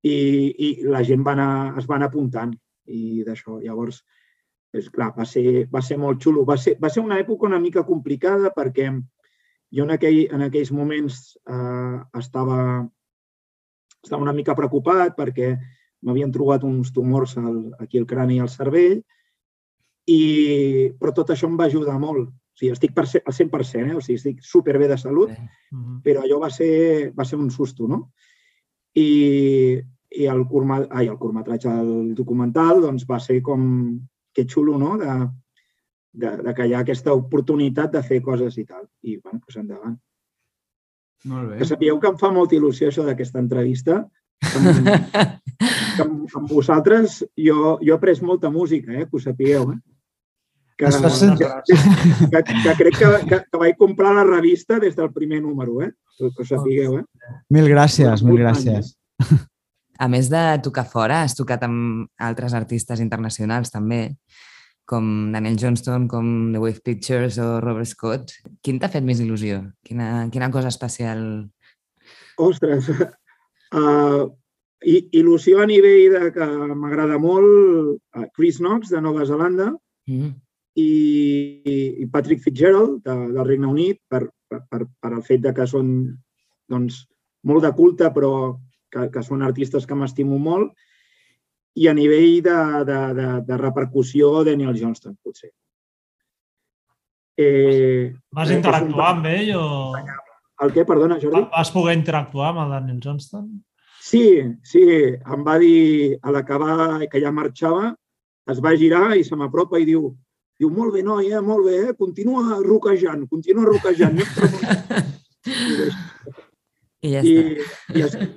[0.04, 0.16] I,
[0.52, 2.52] I la gent va anar, es van apuntant
[2.92, 3.62] i d'això.
[3.64, 4.02] Llavors,
[4.76, 6.44] és clar, va ser, va ser molt xulo.
[6.50, 8.90] Va ser, va ser una època una mica complicada perquè
[9.74, 12.60] jo en, aquell, en aquells moments eh, estava,
[14.04, 15.54] estava una mica preocupat perquè
[16.04, 19.00] m'havien trobat uns tumors al, aquí al crani i al cervell,
[20.10, 22.30] i, però tot això em va ajudar molt.
[22.30, 23.96] O sigui, estic per, al 100%, eh?
[23.98, 26.02] o sigui, estic superbé de salut, mm -hmm.
[26.04, 28.12] però allò va ser, va ser un susto, no?
[28.94, 34.00] I, i el, curma, ai, el curtmetratge, el documental, doncs va ser com,
[34.34, 35.30] que xulo, no?, de,
[36.14, 38.86] de, de que hi ha aquesta oportunitat de fer coses i tal.
[39.02, 39.98] I, bueno, doncs endavant.
[41.26, 41.58] Molt bé.
[41.58, 44.04] Que sabíeu que em fa molta il·lusió això d'aquesta entrevista.
[44.44, 44.68] Amb,
[46.04, 49.72] amb, amb vosaltres jo, jo he après molta música, eh, que ho sapigueu.
[49.74, 49.93] Eh?
[50.78, 55.42] Que, que, que, que crec que, que, que vaig comprar la revista des del primer
[55.42, 55.92] número, eh?
[56.18, 57.34] Que ho sapigueu, eh?
[57.54, 58.96] Mil gràcies, mil gràcies.
[60.02, 64.18] A més de tocar fora, has tocat amb altres artistes internacionals també,
[64.90, 68.34] com Daniel Johnston, com The Wave Pictures o Robert Scott.
[68.66, 69.62] Quin t'ha fet més il·lusió?
[69.86, 71.22] Quina, quina cosa especial?
[72.42, 72.90] Ostres,
[73.80, 74.26] uh,
[74.84, 79.72] il·lusió a nivell de que m'agrada molt uh, Chris Knox, de Nova Zelanda,
[80.10, 80.34] mm.
[80.80, 80.92] I,
[82.02, 85.90] i Patrick Fitzgerald, de, del Regne Unit, per, per, per, el fet de que són
[86.70, 87.04] doncs,
[87.50, 88.34] molt de culte, però
[88.94, 90.74] que, que són artistes que m'estimo molt,
[91.76, 92.58] i a nivell de,
[92.88, 95.52] de, de, de repercussió, Daniel Johnston, potser.
[97.38, 99.24] Eh, Vas interactuar un...
[99.24, 99.68] amb ell o...
[100.64, 101.42] El què, perdona, Jordi?
[101.52, 103.48] Vas poder interactuar amb el Daniel Johnston?
[104.04, 104.26] Sí,
[104.68, 104.84] sí,
[105.16, 107.94] em va dir a l'acabar que ja marxava,
[108.52, 110.12] es va girar i se m'apropa i diu,
[110.64, 111.94] diu, molt bé, noi, eh, molt bé, eh?
[112.00, 114.20] continua roquejant, continua roquejant.
[117.04, 117.36] I, I ja I,
[118.00, 118.28] I,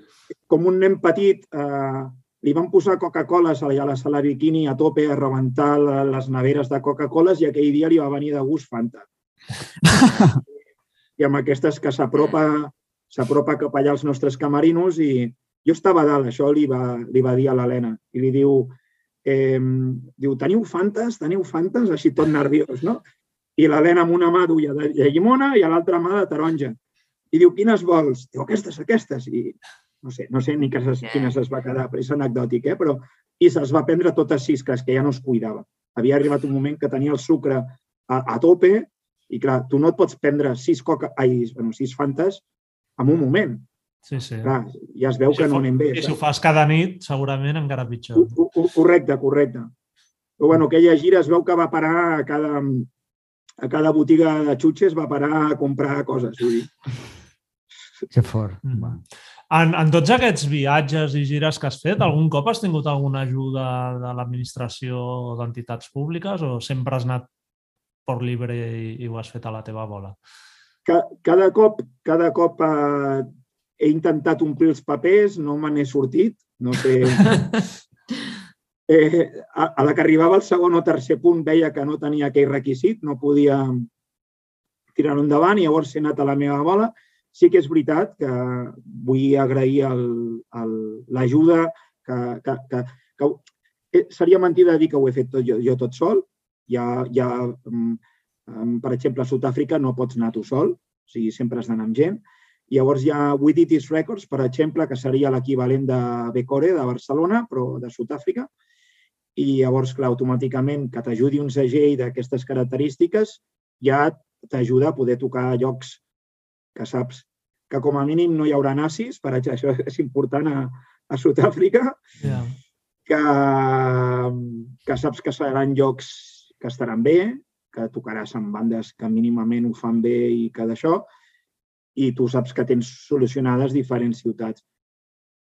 [0.51, 2.03] com un nen petit, eh,
[2.47, 6.81] li van posar Coca-Coles a la sala bikini a tope a rebentar les neveres de
[6.83, 9.07] Coca-Coles i aquell dia li va venir de gust Fanta.
[11.19, 12.71] I amb aquestes que s'apropa
[13.11, 15.27] s'apropa cap allà als nostres camarinos i
[15.67, 18.67] jo estava a dalt, això li va, li va dir a l'Helena i li diu,
[19.27, 19.61] eh,
[20.17, 23.01] diu, teniu fantes, teniu fantes, així tot nerviós, no?
[23.57, 26.71] I l'Helena amb una mà duia de llimona i a l'altra mà de taronja.
[27.33, 28.27] I diu, quines vols?
[28.31, 29.27] Diu, aquestes, aquestes.
[29.33, 29.51] I
[30.05, 32.77] no sé, no sé ni que ses, quines es va quedar, però és anecdòtic, eh?
[32.79, 32.95] però
[33.43, 35.65] i se'ls va prendre totes sis, que és que ja no es cuidava.
[35.97, 39.91] Havia arribat un moment que tenia el sucre a, a tope i, clar, tu no
[39.91, 42.43] et pots prendre sis, coca, ai, bueno, sis fantes
[43.01, 43.57] en un moment.
[44.07, 44.37] Sí, sí.
[44.38, 44.61] Clar,
[44.95, 45.88] ja es veu I si que no anem bé.
[45.99, 48.21] I si ho fas cada nit, segurament encara pitjor.
[48.37, 49.64] Co- co- Correcte, correcte.
[50.37, 54.55] Però bueno, aquella gira es veu que va parar a cada, a cada botiga de
[54.61, 56.37] xutxes va parar a comprar coses.
[56.40, 56.66] Vull dir.
[58.12, 58.59] Que fort.
[58.62, 58.81] Mm.
[58.83, 58.90] Va.
[59.57, 63.23] En, en tots aquests viatges i gires que has fet, algun cop has tingut alguna
[63.25, 63.64] ajuda
[64.03, 67.25] de l'administració o d'entitats públiques o sempre has anat
[68.07, 70.12] per libre i, i ho has fet a la teva bola?
[70.85, 73.23] Ca- Cada cop, cada cop eh,
[73.79, 76.39] he intentat omplir els papers, no me n'he sortit.
[76.61, 77.03] No sé...
[78.89, 82.29] Eh, a, a la que arribava al segon o tercer punt veia que no tenia
[82.29, 83.57] aquell requisit, no podia
[84.95, 86.87] tirar-ho endavant i llavors he anat a la meva bola.
[87.35, 88.31] Sí que és veritat que
[89.09, 89.91] vull agrair
[91.19, 91.67] l'ajuda
[92.07, 92.85] que, que, que,
[93.19, 93.31] que
[93.99, 96.23] eh, seria mentida dir que ho he fet tot jo, jo tot sol.
[96.71, 97.93] Ja, ja, mm,
[98.55, 101.87] em, per exemple, a Sud-àfrica no pots anar tu sol, o sigui, sempre has d'anar
[101.91, 102.17] amb gent.
[102.75, 105.99] Llavors hi ha We Did This Records, per exemple, que seria l'equivalent de
[106.35, 108.47] Becore, de Barcelona, però de Sud-àfrica.
[109.39, 113.37] I llavors, clar, automàticament que t'ajudi un segell d'aquestes característiques
[113.85, 114.09] ja
[114.51, 115.99] t'ajuda a poder tocar llocs
[116.77, 117.23] que saps
[117.71, 119.55] que com a mínim no hi haurà nazis, per això
[119.87, 120.69] és important a,
[121.09, 121.83] a Sud-àfrica,
[122.23, 122.41] Ja.
[123.07, 123.21] que,
[124.87, 126.09] que saps que seran llocs
[126.61, 127.37] que estaran bé,
[127.75, 131.03] que tocaràs amb bandes que mínimament ho fan bé i que d'això,
[131.97, 134.63] i tu saps que tens solucionades diferents ciutats.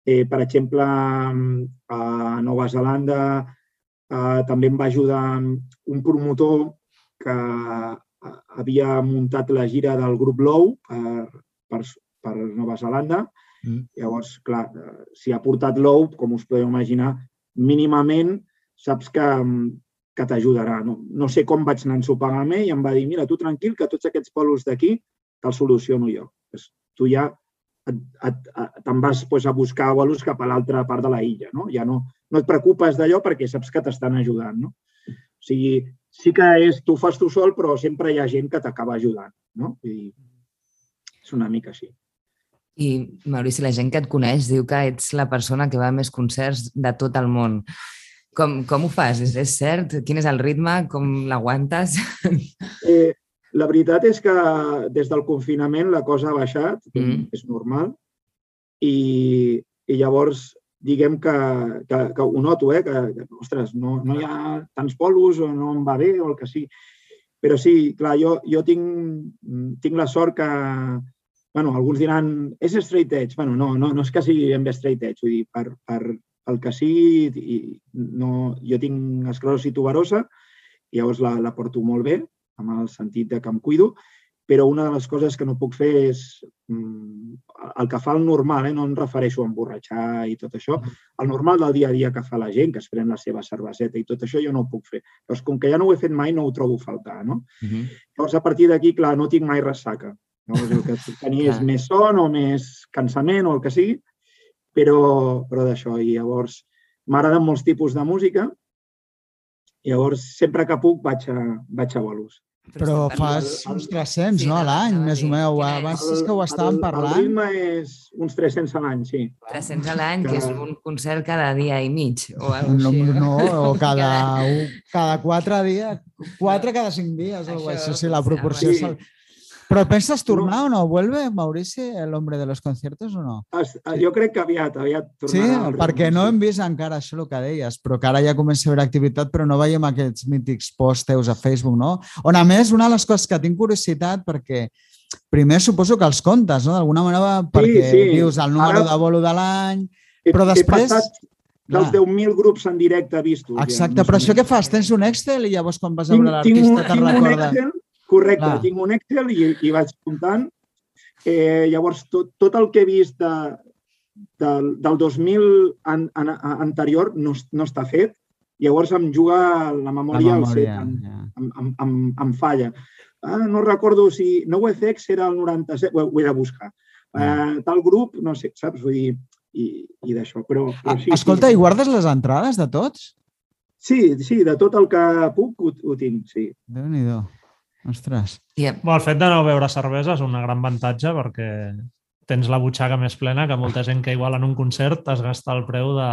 [0.06, 6.68] Eh, per exemple, a Nova Zelanda eh, també em va ajudar un promotor
[7.22, 11.26] que eh, havia muntat la gira del grup Low per,
[11.70, 11.82] per,
[12.24, 13.26] per Nova Zelanda.
[13.66, 13.82] Mm.
[13.98, 17.16] Llavors, clar, eh, si ha portat Low, com us podeu imaginar,
[17.56, 18.38] mínimament
[18.78, 19.28] saps que,
[20.16, 20.80] que t'ajudarà.
[20.86, 23.76] No, no sé com vaig anar a ensopar-me i em va dir, mira, tu tranquil,
[23.76, 24.96] que tots aquests polos d'aquí
[25.46, 26.32] te'ls soluciono jo.
[26.50, 27.30] Pues, tu ja
[27.86, 31.52] te'n vas pues, a buscar vols cap a l'altra part de la illa.
[31.54, 31.68] No?
[31.72, 34.58] Ja no, no et preocupes d'allò perquè saps que t'estan ajudant.
[34.66, 34.74] No?
[35.06, 38.62] O sigui, sí que és, tu fas tu sol, però sempre hi ha gent que
[38.64, 39.34] t'acaba ajudant.
[39.62, 39.76] No?
[39.86, 40.10] Dir,
[41.22, 41.92] és una mica així.
[42.76, 42.90] I,
[43.32, 46.12] Maurici, la gent que et coneix diu que ets la persona que va a més
[46.12, 47.62] concerts de tot el món.
[48.36, 49.22] Com, com ho fas?
[49.24, 49.94] És, és cert?
[50.08, 50.82] Quin és el ritme?
[50.92, 52.00] Com l'aguantes?
[52.86, 53.14] Eh,
[53.56, 54.34] la veritat és que
[54.92, 57.28] des del confinament la cosa ha baixat, Mm.
[57.32, 57.94] és normal,
[58.82, 60.54] i, i llavors
[60.86, 61.36] diguem que,
[61.90, 62.84] que, que ho noto, eh?
[62.84, 66.30] que, que ostres, no, no hi ha tants polos o no em va bé o
[66.30, 66.68] el que sigui.
[67.42, 68.86] Però sí, clar, jo, jo tinc,
[69.82, 70.50] tinc la sort que,
[71.54, 73.36] bueno, alguns diran, és straight edge.
[73.38, 76.02] Bueno, no, no, no és que sigui ben bé straight edge, vull dir, per, per
[76.52, 77.58] el que sigui, i
[77.94, 80.26] no, jo tinc esclerosi tuberosa
[80.92, 82.20] i llavors la, la porto molt bé,
[82.62, 83.94] amb el sentit de que em cuido,
[84.46, 86.20] però una de les coses que no puc fer és
[86.70, 87.34] mm,
[87.82, 88.74] el que fa el normal, eh?
[88.78, 90.78] no em refereixo a emborratxar i tot això,
[91.22, 93.42] el normal del dia a dia que fa la gent, que es pren la seva
[93.46, 95.02] cerveseta i tot això jo no ho puc fer.
[95.02, 97.24] Llavors, com que ja no ho he fet mai, no ho trobo a faltar.
[97.26, 97.42] No?
[97.62, 97.84] Uh -huh.
[98.18, 100.16] Llavors, a partir d'aquí, clar, no tinc mai ressaca.
[100.48, 104.00] Llavors, el que puc tenir és més son o més cansament o el que sigui,
[104.74, 105.98] però, però d'això.
[105.98, 106.66] I llavors,
[107.08, 108.52] m'agraden molts tipus de música,
[109.86, 112.42] llavors, sempre que puc, vaig a, vaig a bolos.
[112.74, 115.60] Però fas el- uns 300, Sí, no, a l'any, a més o menys.
[115.78, 116.12] Abans és?
[116.18, 117.16] és que ho estàvem el, El parlant.
[117.20, 119.22] ritme és uns 300 a l'any, sí.
[119.52, 122.26] 300 a l'any, que és un concert cada dia i mig.
[122.40, 124.10] O alguna No, així, no, o cada,
[124.92, 126.00] Cada- quatre dies,
[126.40, 128.70] quatre cada cinc dies, o alguna cosa així, la sí, proporció.
[128.70, 128.98] algo és el-
[129.70, 130.88] Però penses tornar o no?
[130.88, 133.46] ¿Vuelve Maurici, el hombre de los conciertos o no?
[133.60, 135.66] Es, Jo crec que aviat, aviat Sí, tornarà.
[135.66, 136.30] al perquè no sí.
[136.30, 139.32] hem vist encara això el que deies, però que ara ja comença a haver activitat,
[139.34, 142.00] però no veiem aquests mítics posts teus a Facebook, no?
[142.24, 144.68] On, a més, una de les coses que tinc curiositat, perquè
[145.30, 146.74] primer suposo que els comptes, no?
[146.74, 148.04] D'alguna manera, perquè sí.
[148.16, 149.88] dius el número Ara- de bolo de l'any...
[150.26, 151.12] He- però he després- passat
[151.68, 152.02] dels Clar.
[152.06, 153.58] 10.000 grups en directe vistos.
[153.64, 154.70] Exacte, ja, però això què fas?
[154.70, 157.48] Tens un Excel i llavors quan vas a veure l'artista te'n tinc un recorda?
[157.50, 157.72] Excel,
[158.10, 158.62] correcte, Clar.
[158.64, 160.48] tinc un Excel i, i vaig comptant.
[161.26, 163.32] Eh, llavors, tot, tot el que he vist de,
[164.40, 165.48] del, del 2000
[165.90, 166.30] an, an,
[166.68, 168.14] anterior no, no està fet.
[168.62, 169.38] Llavors em juga
[169.76, 170.76] la La memòria, al memòria.
[170.78, 171.24] set, em, ja.
[171.42, 172.70] em, em, em, em falla.
[173.26, 176.72] Ah, no recordo si NoFX era el 97, ho, ho he de buscar.
[177.16, 178.82] Uh, tal grup, no sé, saps?
[178.84, 179.12] Vull dir,
[179.56, 179.66] i,
[180.06, 180.42] i d'això.
[180.48, 181.56] Però, però sí, Ah, Escolta, sí.
[181.56, 183.16] i guardes les entrades de tots?
[183.80, 185.02] Sí, sí, de tot el que
[185.36, 186.50] puc ho, ho tinc, sí.
[186.68, 187.22] Déu-n'hi-do.
[187.90, 188.40] Ostres.
[188.58, 191.50] I, Bueno, el fet de no beure cervesa és un gran avantatge perquè
[192.26, 195.54] tens la butxaca més plena que molta gent que igual en un concert es gasta
[195.54, 196.10] el preu de,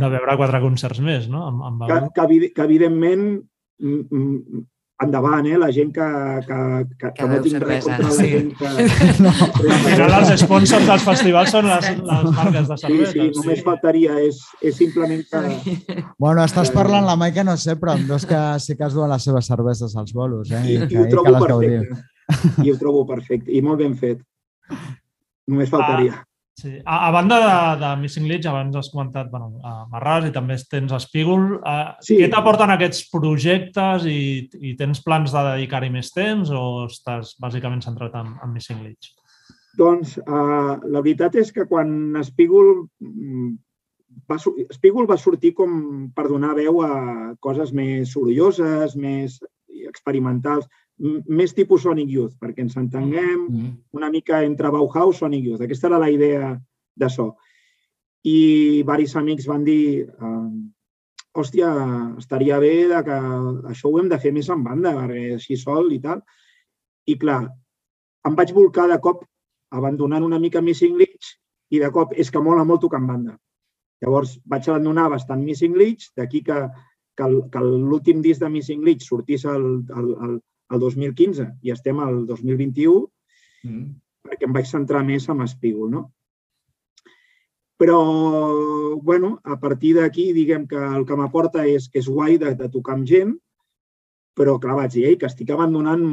[0.00, 1.44] de beure quatre concerts més, no?
[1.50, 4.64] Amb, amb Que, que, que evidentment mm, mm,
[5.02, 5.56] endavant, eh?
[5.58, 6.04] la gent que,
[6.46, 6.58] que,
[7.00, 8.28] que, que no tinc res contra la sí.
[8.30, 8.68] gent que...
[9.24, 9.32] No.
[9.34, 13.12] Al final els sponsors dels festivals són les, les marques de Sí, cervesa.
[13.12, 15.42] sí, només faltaria, és, és simplement que...
[16.18, 19.10] Bueno, estàs parlant la Maica, no sé, però amb dos que sí que es duen
[19.10, 20.62] les seves cerveses als bolos, eh?
[20.62, 21.82] I, que, ho i que trobo gaudiu.
[21.82, 22.62] perfecte.
[22.64, 23.50] I ho trobo perfecte.
[23.52, 24.22] I molt ben fet.
[25.50, 26.22] Només faltaria.
[26.54, 26.78] Sí.
[26.84, 30.54] A, a banda de, de Missing Leach, abans has comentat bueno, a Marràs i també
[30.70, 31.58] tens Espígol.
[31.58, 32.20] Uh, Sí.
[32.20, 37.82] Què t'aporten aquests projectes i, i tens plans de dedicar-hi més temps o estàs bàsicament
[37.82, 39.10] centrat en, en Missing Leach?
[39.74, 43.50] Doncs uh, la veritat és que quan Espígol mm,
[44.30, 44.38] va,
[44.68, 46.92] Espígol va sortir com per donar veu a
[47.42, 49.40] coses més sorolloses, més
[49.88, 53.72] experimentals, més tipus Sonic Youth, perquè ens entenguem Mm.
[53.92, 55.62] una mica entre Bauhaus Sonic Youth.
[55.62, 56.60] Aquesta era la idea
[56.96, 57.36] de so.
[58.22, 60.50] I varis amics van dir eh,
[61.34, 61.68] hòstia,
[62.18, 63.18] estaria bé de que
[63.72, 66.22] això ho hem de fer més en banda, perquè així sol i tal.
[67.06, 67.42] I clar,
[68.24, 69.24] em vaig volcar de cop
[69.70, 71.34] abandonant una mica Missing Leach
[71.70, 73.38] i de cop és que mola molt tocar en banda.
[74.00, 76.68] Llavors vaig abandonar bastant Missing Leach, d'aquí que,
[77.18, 80.40] que, l'últim disc de Missing Leach sortís el, el, el,
[80.72, 83.08] el 2015 i estem al 2021
[83.64, 83.94] Mm.
[84.24, 86.00] perquè em vaig centrar més en Espígol, no?
[87.80, 87.98] Però,
[89.02, 92.68] bueno, a partir d'aquí, diguem que el que m'aporta és que és guai de, de
[92.70, 93.32] tocar amb gent,
[94.38, 96.04] però, clar, vaig dir, ei, que estic abandonant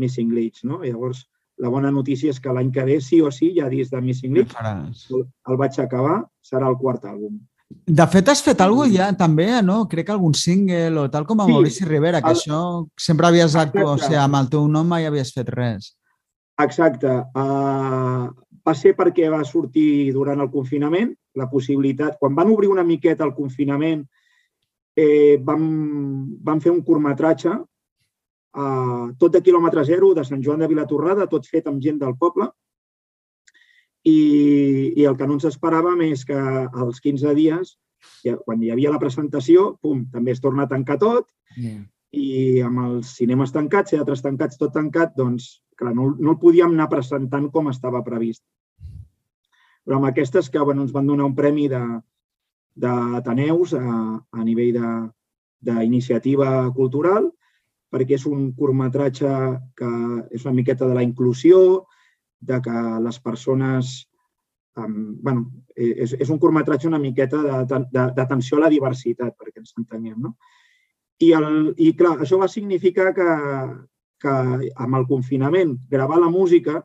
[0.00, 0.80] Missing Leach, no?
[0.82, 1.26] Llavors,
[1.58, 4.40] la bona notícia és que l'any que ve, sí o sí, ha disc de Missing
[4.50, 5.06] faràs?
[5.12, 7.38] el, el vaig acabar, serà el quart àlbum.
[7.68, 9.82] De fet, has fet alguna ja també, no?
[9.88, 11.52] Crec que algun single o tal com a Sí.
[11.52, 14.06] Maurici Rivera, que El- això sempre havies actuat, o Exacte.
[14.14, 15.94] sigui, amb el teu nom mai havies fet res.
[16.58, 17.06] Exacte.
[17.34, 18.28] Uh,
[18.66, 23.24] va ser perquè va sortir durant el confinament la possibilitat, quan van obrir una miqueta
[23.24, 24.04] el confinament,
[24.96, 30.66] eh, vam, vam fer un curtmetratge, uh, tot de quilòmetre zero, de Sant Joan de
[30.66, 32.48] Vilatorrada, tot fet amb gent del poble,
[34.08, 34.14] i,
[34.96, 37.74] i el que no ens esperàvem és que als 15 dies,
[38.24, 41.28] ja, quan hi havia la presentació, pum, també es torna a tancar tot,
[41.58, 41.80] Yeah.
[42.12, 46.74] i amb els cinemes tancats, teatres tancats, tot tancat, doncs, clar, no, no el podíem
[46.76, 48.44] anar presentant com estava previst.
[49.84, 52.00] Però amb aquestes que bueno, ens van donar un premi de-
[52.78, 53.82] d'Ateneus a,
[54.30, 54.76] a nivell
[55.64, 57.30] d'iniciativa cultural,
[57.90, 59.32] perquè és un curtmetratge
[59.78, 59.88] que
[60.30, 61.86] és una miqueta de la inclusió,
[62.40, 63.96] de que les persones...
[64.78, 70.20] Um, bueno, és, és un curtmetratge una miqueta d'atenció a la diversitat, perquè ens entenguem,
[70.22, 70.36] no?
[71.18, 71.48] I, el,
[71.82, 73.26] I clar, això va significar que,
[74.22, 74.34] que
[74.84, 76.78] amb el confinament, gravar la música,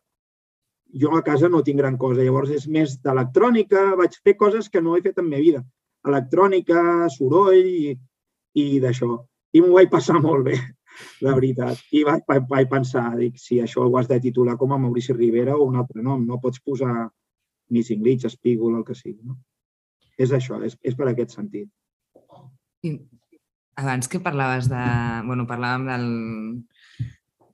[0.94, 2.22] jo a casa no tinc gran cosa.
[2.22, 5.64] Llavors és més d'electrònica, vaig fer coses que no he fet en meva vida.
[6.10, 7.94] Electrònica, soroll i,
[8.58, 9.14] i d'això.
[9.54, 10.58] I m'ho vaig passar molt bé,
[11.26, 11.80] la veritat.
[11.92, 15.16] I vaig, vaig, vaig pensar, dic, si això ho has de titular com a Maurici
[15.16, 17.10] Rivera o un altre nom, no pots posar
[17.74, 19.22] Missing Leach, Espígol, el que sigui.
[19.24, 19.40] No?
[20.18, 21.70] És això, és, és per aquest sentit.
[22.84, 22.98] I
[23.82, 24.84] abans que parlaves de...
[25.26, 26.08] Bueno, parlàvem del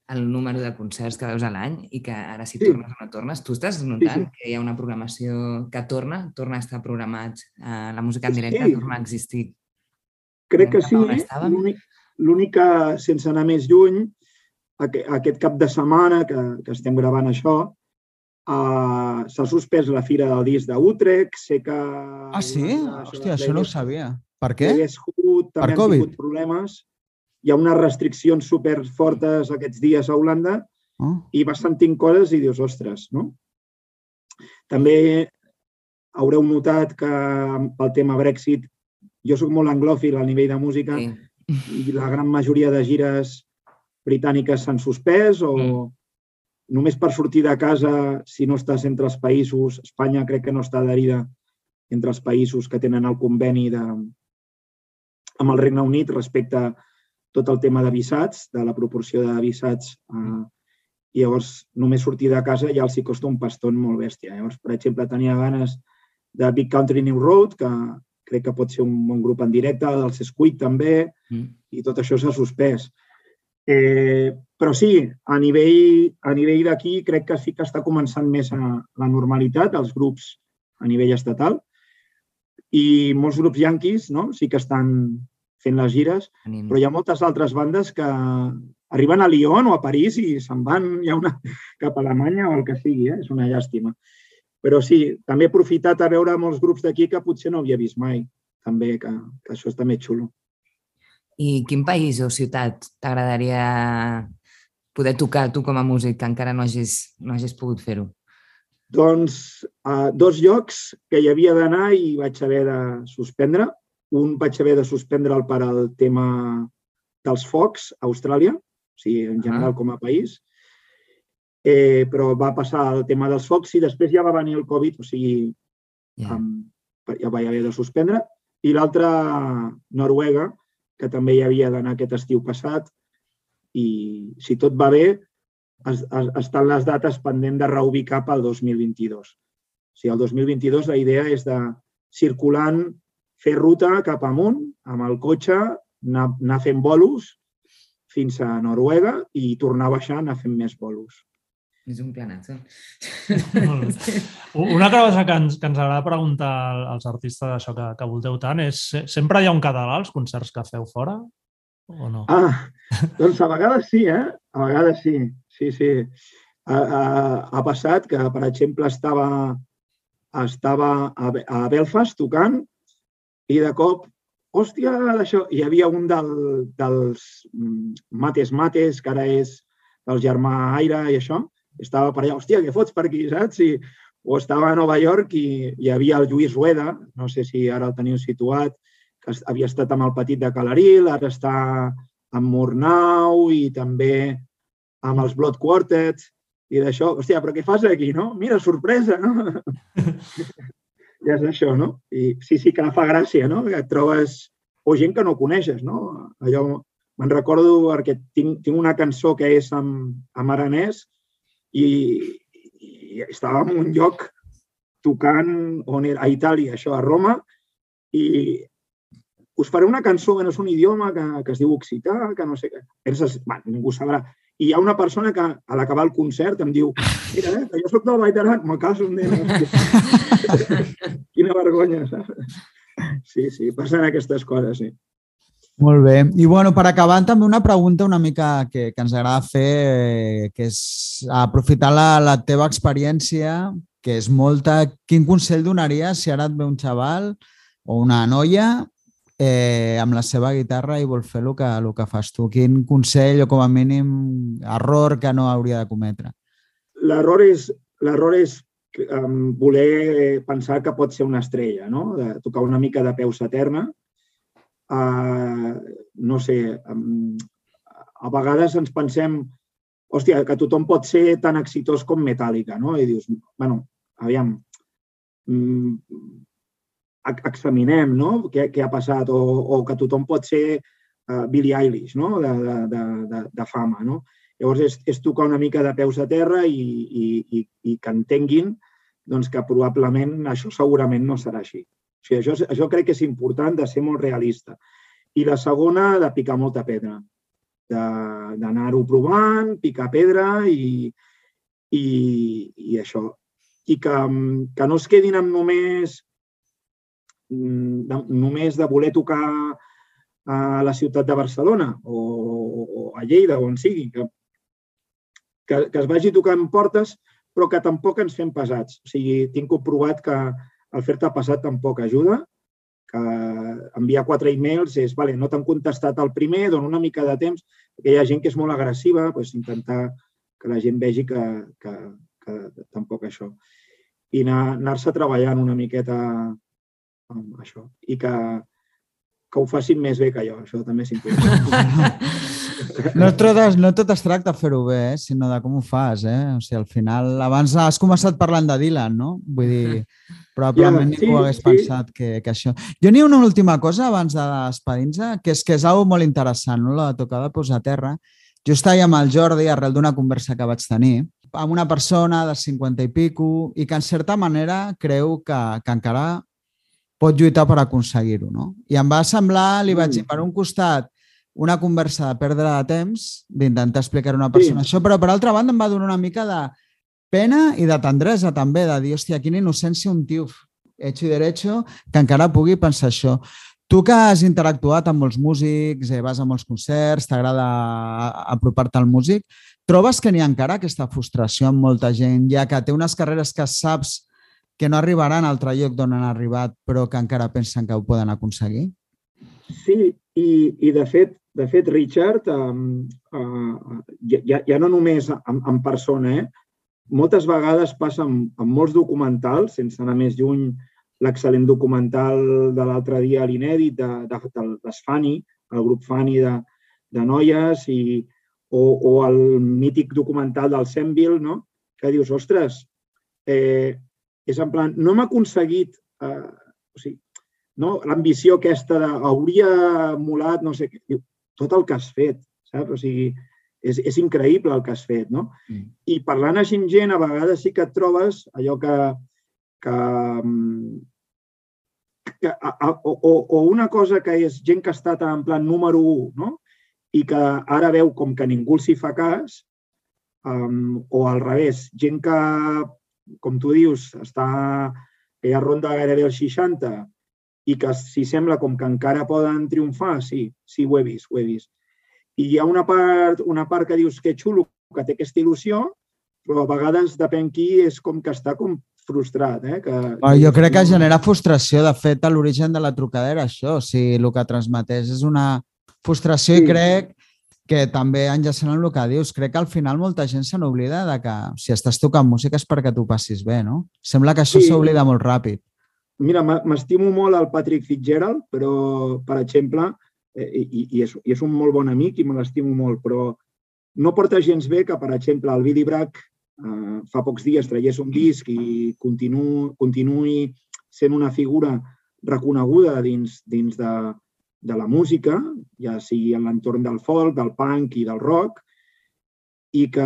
[0.10, 2.66] el número de concerts que veus a l'any i que ara si Sí.
[2.66, 4.32] tornes o no tornes, tu estàs notant sí.
[4.34, 8.34] que hi ha una programació que torna, torna a estar programat, eh, la música en
[8.34, 8.74] directe Sí.
[8.74, 9.54] torna a existir.
[10.50, 10.96] Crec que sí.
[10.96, 11.76] estàvem?
[12.20, 14.02] L'únic- que, sense anar més lluny,
[14.80, 17.58] aqu- aquest cap de setmana que, que estem gravant això,
[18.50, 21.76] uh, s'ha suspès la fira del disc d'Utrecht, sé que...
[22.34, 22.64] Ah, sí?
[22.76, 24.12] Hòstia, això no ho sabia.
[24.40, 24.72] Per què?
[24.80, 26.00] Hood Per també han Covid?
[26.02, 26.86] tingut problemes.
[27.44, 30.66] Hi ha unes restriccions super fortes aquests dies a Holanda
[31.02, 31.14] Oh.
[31.32, 33.30] i vas sentint coses i dius, ostres, no?
[34.68, 35.30] També
[36.20, 37.08] haureu notat que
[37.78, 38.66] pel tema Brexit
[39.24, 41.08] jo sóc molt anglòfil a nivell de música Sí.
[41.50, 43.40] I la gran majoria de gires
[44.06, 45.92] britàniques s'han suspès o Mm.
[46.70, 50.62] només per sortir de casa, si no estàs entre els països, Espanya crec que no
[50.62, 51.28] està adherida
[51.90, 53.82] entre els països que tenen el conveni de,
[55.40, 56.76] amb el Regne Unit respecte a
[57.32, 59.98] tot el tema de visats, de la proporció de visats.
[60.14, 60.46] Eh,
[61.14, 64.36] I llavors, només sortir de casa ja els hi costa un paston molt bèstia.
[64.36, 65.80] Llavors, per exemple, tenia ganes
[66.34, 67.70] de Big Country New Road, que
[68.30, 71.48] crec que pot ser un bon grup en directe, dels Squid també, Mm.
[71.72, 72.90] i tot això s'ha suspès.
[73.70, 78.52] Eh, però sí, a nivell, a nivell d'aquí crec que sí que està començant més
[78.52, 80.40] a la normalitat, els grups
[80.82, 81.60] a nivell estatal,
[82.72, 84.32] i molts grups yanquis no?
[84.34, 84.90] sí que estan
[85.60, 86.68] fent les gires, Tenim.
[86.70, 88.06] però hi ha moltes altres bandes que
[88.90, 91.34] arriben a Lyon o a París i se'n van ja una,
[91.82, 93.20] cap a Alemanya o el que sigui, eh?
[93.20, 93.94] és una llàstima.
[94.66, 97.98] Però sí, també he aprofitat a veure molts grups d'aquí que potser no havia vist
[97.98, 98.26] mai,
[98.66, 99.12] també, que,
[99.46, 100.28] que això és també xulo.
[101.40, 103.64] I quin país o ciutat t'agradaria
[104.96, 108.10] poder tocar tu com a músic que encara no hagis, no hagis pogut fer-ho?
[108.92, 113.70] Doncs a dos llocs que hi havia d'anar i vaig haver de suspendre.
[114.12, 116.26] Un vaig haver de suspendre'l per al tema
[117.24, 120.40] dels focs a Austràlia, o sigui, en general com a país,
[121.70, 125.00] eh, però va passar el tema dels focs i després ja va venir el Covid,
[125.00, 125.50] o sigui,
[126.20, 126.36] yeah.
[126.36, 126.66] um,
[127.20, 128.22] ja vaig haver de suspendre.
[128.66, 129.08] I l'altre,
[129.96, 130.50] Noruega,
[131.00, 132.90] que també hi havia d'anar aquest estiu passat,
[133.78, 133.88] i
[134.42, 135.06] si tot va bé,
[135.88, 139.30] es, es, estan les dates pendent de reubicar pel 2022.
[139.30, 141.60] O sigui, el 2022 la idea és de
[142.16, 142.84] circulant,
[143.40, 144.60] fer ruta cap amunt
[144.90, 147.36] amb el cotxe, anar, anar fent bolos
[148.12, 151.24] fins a Noruega i tornar a baixar, anar fent més bolos.
[151.90, 152.54] És un planazo.
[154.78, 156.52] Una cosa que ens, que ens agrada preguntar
[156.94, 160.54] als artistes d'això que, que volteu tant és sempre hi ha un català als concerts
[160.54, 161.18] que feu fora
[161.90, 162.28] o no?
[162.30, 162.70] Ah,
[163.18, 164.22] doncs a vegades sí, eh?
[164.54, 165.16] A vegades sí,
[165.58, 165.90] sí, sí.
[166.70, 167.04] Ha, ha,
[167.50, 169.28] ha passat que, per exemple, estava,
[170.46, 172.62] estava a, a Belfast tocant
[173.50, 174.06] i de cop,
[174.54, 176.30] hòstia, d'això, hi havia un del,
[176.78, 177.26] dels
[178.12, 179.58] Mates Mates, que ara és
[180.10, 181.42] del germà Aire i això,
[181.80, 183.62] estava per allà, hòstia, què fots per aquí, saps?
[183.66, 183.74] I,
[184.24, 187.88] o estava a Nova York i hi havia el Lluís Rueda, no sé si ara
[187.88, 188.76] el teniu situat,
[189.24, 191.54] que havia estat amb el petit de Calaril, ara està
[192.36, 194.38] amb Murnau i també
[195.06, 196.22] amb els Blood Quartet
[196.70, 198.34] i d'això, hòstia, però què fas aquí, no?
[198.38, 199.64] Mira, sorpresa, no?
[201.26, 201.96] ja és això, no?
[202.12, 203.64] I sí, sí que fa gràcia, no?
[203.66, 204.50] Que et trobes
[204.86, 206.30] o gent que no coneixes, no?
[206.44, 206.66] Allò,
[207.20, 211.08] me'n recordo perquè tinc, tinc una cançó que és amb, amb aranès
[211.74, 211.88] i,
[212.80, 214.30] i estava en un lloc
[215.04, 217.38] tocant on era, a Itàlia, això, a Roma,
[218.16, 218.24] i
[219.60, 222.46] us faré una cançó que no és un idioma, que, que es diu occità, que
[222.48, 222.84] no sé què.
[223.04, 224.22] Penses, bueno, ningú sabrà.
[224.60, 226.94] I hi ha una persona que, a l'acabar el concert, em diu
[227.36, 229.20] mira, eh, que jo soc del Vall d'Aran, me caso en
[231.36, 232.60] Quina vergonya, saps?
[233.24, 234.90] Sí, sí, passen aquestes coses, sí.
[235.80, 236.18] Molt bé.
[236.36, 240.68] I bueno, per acabar també una pregunta una mica que, que ens agrada fer, que
[240.68, 240.80] és
[241.32, 243.72] aprofitar la, la teva experiència,
[244.04, 244.82] que és molta...
[245.08, 247.32] Quin consell donaries si ara et ve un xaval
[247.88, 248.66] o una noia
[249.40, 252.50] eh, amb la seva guitarra i vol fer el que, el que fas tu?
[252.52, 254.10] Quin consell o com a mínim
[254.60, 256.34] error que no hauria de cometre?
[257.08, 257.70] L'error és,
[258.42, 258.58] és
[259.16, 262.18] um, voler pensar que pot ser una estrella, no?
[262.20, 263.88] de tocar una mica de peus a terra
[264.92, 265.74] eh,
[266.32, 266.60] no sé,
[268.20, 269.40] a vegades ens pensem
[270.10, 272.98] hòstia, que tothom pot ser tan exitós com Metallica, no?
[272.98, 273.28] I dius,
[273.58, 273.84] bueno,
[274.18, 274.56] aviam,
[275.48, 275.94] mm,
[277.46, 278.50] examinem no?
[278.50, 279.40] què, què ha passat, o,
[279.78, 282.40] o que tothom pot ser uh, Billie Eilish, no?
[282.42, 282.54] de,
[282.90, 284.02] de, de, de fama.
[284.06, 284.24] No?
[284.60, 287.28] Llavors, és, és tocar una mica de peus a terra i, i,
[287.60, 287.64] i,
[287.94, 288.74] i que entenguin
[289.30, 291.84] doncs, que probablement això segurament no serà així.
[292.20, 294.78] O sigui, això, això crec que és important de ser molt realista.
[295.40, 297.20] I la segona, de picar molta pedra,
[297.90, 301.10] d'anar-ho provant, picar pedra i,
[301.96, 302.06] i,
[302.76, 303.24] i això.
[303.90, 304.18] I que,
[304.78, 306.20] que no es quedin amb només,
[307.50, 309.44] de, només de voler tocar
[310.50, 314.26] a la ciutat de Barcelona o, o a Lleida, on sigui, que,
[315.70, 317.16] que, que es vagi tocant portes,
[317.54, 319.02] però que tampoc ens fem pesats.
[319.06, 320.38] O sigui, tinc comprovat que
[320.96, 322.40] el fer-te passat tampoc ajuda,
[323.10, 323.22] que
[323.98, 327.66] enviar quatre e-mails és, vale, no t'han contestat el primer, dona una mica de temps,
[327.98, 330.02] perquè hi ha gent que és molt agressiva, doncs intentar
[330.62, 331.46] que la gent vegi que,
[331.82, 331.96] que,
[332.46, 332.58] que
[332.94, 333.50] tampoc això.
[334.36, 336.20] I anar-se anar treballant una miqueta
[337.34, 337.88] amb això.
[338.06, 338.36] I que,
[339.50, 342.56] que ho facin més bé que jo, això també és important.
[343.16, 345.18] No tot, no tot es tracta de fer-ho bé, eh?
[345.20, 346.24] sinó de com ho fas.
[346.24, 346.38] Eh?
[346.56, 349.32] O sigui, al final, abans has començat parlant de Dylan, no?
[349.46, 350.04] Vull dir,
[350.58, 351.66] probablement ja, sí, ningú hagués sí.
[351.68, 352.76] pensat que, que això...
[353.04, 356.28] Jo n'hi ha una última cosa abans de despedir-nos, que és que és una molt
[356.28, 356.96] interessant, no?
[356.98, 358.16] la tocada posar a terra.
[358.68, 362.56] Jo estava amb el Jordi arrel d'una conversa que vaig tenir amb una persona de
[362.56, 366.42] 50 i pico i que en certa manera creu que, que encara
[367.20, 368.50] pot lluitar per aconseguir-ho.
[368.52, 368.74] No?
[368.88, 370.30] I em va semblar, li vaig dir, mm.
[370.30, 371.10] per un costat,
[371.56, 374.90] una conversa de perdre de temps, d'intentar explicar a una persona sí.
[374.90, 376.60] això, però per altra banda em va donar una mica de
[377.30, 380.48] pena i de tendresa també, de dir, hòstia, quina innocència un tio
[381.00, 383.40] hecho i derecho que encara pugui pensar això.
[383.90, 387.66] Tu que has interactuat amb molts músics, eh, vas a molts concerts, t'agrada
[388.54, 389.46] apropar-te al músic,
[389.90, 393.54] trobes que n'hi ha encara aquesta frustració amb molta gent, ja que té unes carreres
[393.54, 394.30] que saps
[394.78, 398.04] que no arribaran al altre lloc d'on han arribat, però que encara pensen que ho
[398.06, 398.92] poden aconseguir?
[399.84, 400.50] Sí, I,
[400.86, 404.00] i de fet, de fet, Richard, um, uh,
[404.30, 406.46] ja, ja no només en, en persona, eh?
[407.10, 410.70] moltes vegades passa amb, amb molts documentals, sense anar més lluny,
[411.26, 412.44] l'excel·lent documental
[412.76, 415.40] de l'altre dia, l'inèdit, de, de, de, d'Esfani,
[415.74, 416.54] el grup Fani de,
[417.16, 418.22] de noies, i,
[418.70, 421.66] o, o el mític documental del Semville, no?
[422.00, 422.86] que dius, ostres,
[423.50, 423.98] eh,
[424.48, 426.46] és en plan, no hem aconseguit, eh,
[426.96, 427.18] o sigui,
[427.80, 428.00] no?
[428.08, 429.70] l'ambició aquesta de hauria
[430.20, 431.20] molat, no sé què,
[431.60, 432.92] tot el que has fet, saps?
[432.96, 433.30] O sigui,
[433.82, 435.50] és, és increïble el que has fet, no?
[435.70, 435.86] Mm.
[436.14, 438.98] I parlant així amb gent, a vegades sí que et trobes allò que,
[439.86, 439.98] que,
[442.40, 445.66] que a, a, o, o una cosa que és gent que ha estat en plan
[445.66, 446.58] número 1, no?
[447.16, 447.40] i que
[447.76, 449.64] ara veu com que ningú s'hi fa cas,
[450.46, 452.42] um, o al revés, gent que,
[453.42, 454.46] com tu dius, està,
[455.42, 456.92] que ja ronda gairebé els 60
[457.70, 461.38] i que s'hi sembla com que encara poden triomfar, sí, sí, ho he vist, ho
[461.38, 461.70] he vist.
[462.40, 464.66] I hi ha una part, una part que dius que xulo,
[464.96, 465.84] que té aquesta il·lusió,
[466.48, 468.78] però a vegades depèn qui és com que està com
[469.10, 469.66] frustrat.
[469.66, 469.80] Eh?
[469.84, 471.84] Que, oh, jo crec que genera frustració.
[471.86, 473.78] De fet, a l'origen de la trucada era això.
[473.78, 475.62] O sigui, el que transmetés és una
[476.06, 476.64] frustració sí.
[476.64, 477.14] i crec
[477.70, 481.04] que també enllaçant amb el que dius, crec que al final molta gent se n'oblida
[481.06, 483.84] de que si estàs tocant música és perquè tu passis bé, no?
[484.02, 485.10] Sembla que això s'oblida sí.
[485.12, 485.62] molt ràpid.
[486.20, 488.72] Mira, m'estimo molt el Patrick Fitzgerald, però,
[489.26, 489.86] per exemple,
[490.36, 493.30] eh, i, i, és, i és un molt bon amic i me l'estimo molt, però
[494.04, 498.02] no porta gens bé que, per exemple, el Billy Bragg eh, fa pocs dies traiés
[498.04, 500.50] un disc i continu, continuï
[500.92, 501.78] sent una figura
[502.28, 503.94] reconeguda dins, dins de,
[504.60, 505.40] de la música,
[505.80, 508.60] ja sigui en l'entorn del folk, del punk i del rock,
[509.78, 510.06] i que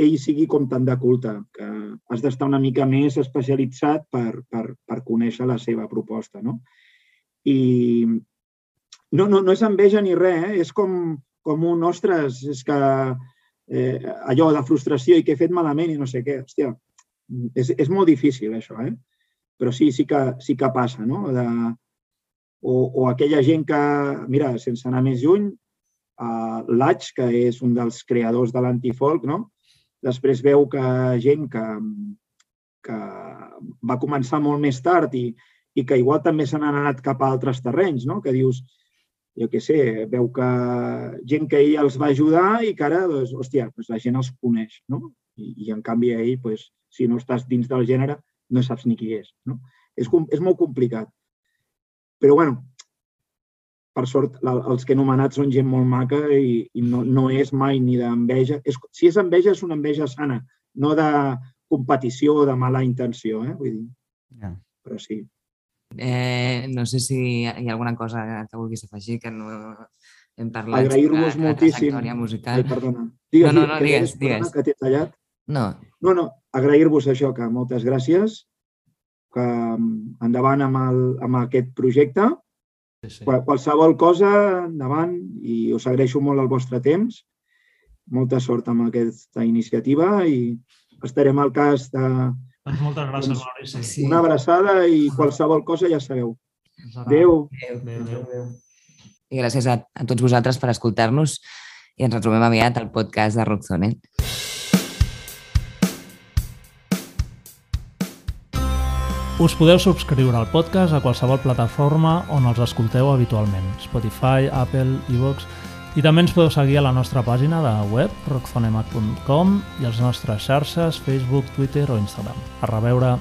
[0.00, 1.66] ell sigui com tant de culte, que
[2.10, 6.40] has d'estar una mica més especialitzat per, per, per conèixer la seva proposta.
[6.40, 6.60] No?
[7.44, 10.54] I no, no, no és enveja ni res, eh?
[10.64, 12.78] és com, com un, ostres, és que
[13.68, 13.98] eh,
[14.32, 16.40] allò de frustració i que he fet malament i no sé què.
[16.46, 16.72] Hòstia,
[17.54, 18.94] és, és molt difícil això, eh?
[19.60, 21.28] Però sí, sí que, sí que passa, no?
[21.32, 21.44] De,
[22.64, 23.82] o, o aquella gent que,
[24.32, 25.52] mira, sense anar més lluny,
[26.20, 29.48] uh, l'Ach, que és un dels creadors de l'antifolk, no?
[30.04, 30.84] després veu que
[31.24, 31.64] gent que,
[32.84, 32.96] que
[33.88, 35.30] va començar molt més tard i,
[35.74, 38.20] i que igual també se n'han anat cap a altres terrenys, no?
[38.20, 38.60] que dius,
[39.40, 39.78] jo què sé,
[40.10, 40.48] veu que
[41.30, 44.30] gent que ell els va ajudar i que ara, doncs, hòstia, doncs la gent els
[44.40, 45.10] coneix, no?
[45.34, 48.20] I, i en canvi ell, doncs, si no estàs dins del gènere,
[48.54, 49.58] no saps ni qui és, no?
[49.98, 51.10] És, és molt complicat.
[52.22, 52.60] Però, bueno,
[53.94, 57.28] per sort, la, els que he nomenat són gent molt maca i, i no, no
[57.30, 58.60] és mai ni d'enveja.
[58.66, 60.40] És, si és enveja, és una enveja sana,
[60.74, 61.08] no de
[61.70, 63.54] competició o de mala intenció, eh?
[63.54, 63.86] Vull dir,
[64.42, 64.50] ja.
[64.84, 65.22] però sí.
[65.94, 69.52] Eh, no sé si hi ha alguna cosa que vulguis afegir que no
[70.36, 71.94] hem parlat Agrair-vos moltíssim.
[72.18, 72.62] musical.
[72.62, 73.06] Ai, perdona.
[73.30, 74.50] Digues, no, no, no, digues, digues.
[74.50, 75.14] Que t'he tallat.
[75.46, 75.68] No.
[76.02, 78.42] No, no, agrair-vos això, que moltes gràcies,
[79.34, 82.26] que mm, endavant amb, el, amb aquest projecte.
[83.04, 83.26] Sí, sí.
[83.28, 84.30] Qualsevol cosa,
[84.66, 87.22] endavant, i us agraeixo molt el vostre temps.
[88.12, 90.56] Molta sort amb aquesta iniciativa i
[91.04, 92.08] estarem al cas de,
[92.80, 93.82] moltes gràcies, doncs, Maurici.
[93.84, 94.04] Sí.
[94.08, 96.32] Una abraçada i qualsevol cosa ja sabeu.
[97.04, 97.50] Adéu.
[97.52, 97.80] Adéu.
[97.82, 98.22] Adéu.
[98.22, 98.46] Adéu.
[99.30, 101.38] I gràcies a, a tots vosaltres per escoltar-nos
[101.98, 103.92] i ens retrobem aviat al podcast de Rockzone.
[109.44, 113.66] Us podeu subscriure al podcast a qualsevol plataforma on els escolteu habitualment.
[113.82, 115.44] Spotify, Apple, iVoox...
[116.00, 120.48] I també ens podeu seguir a la nostra pàgina de web, rockfonemac.com i als nostres
[120.48, 122.40] xarxes, Facebook, Twitter o Instagram.
[122.64, 123.18] A reveure!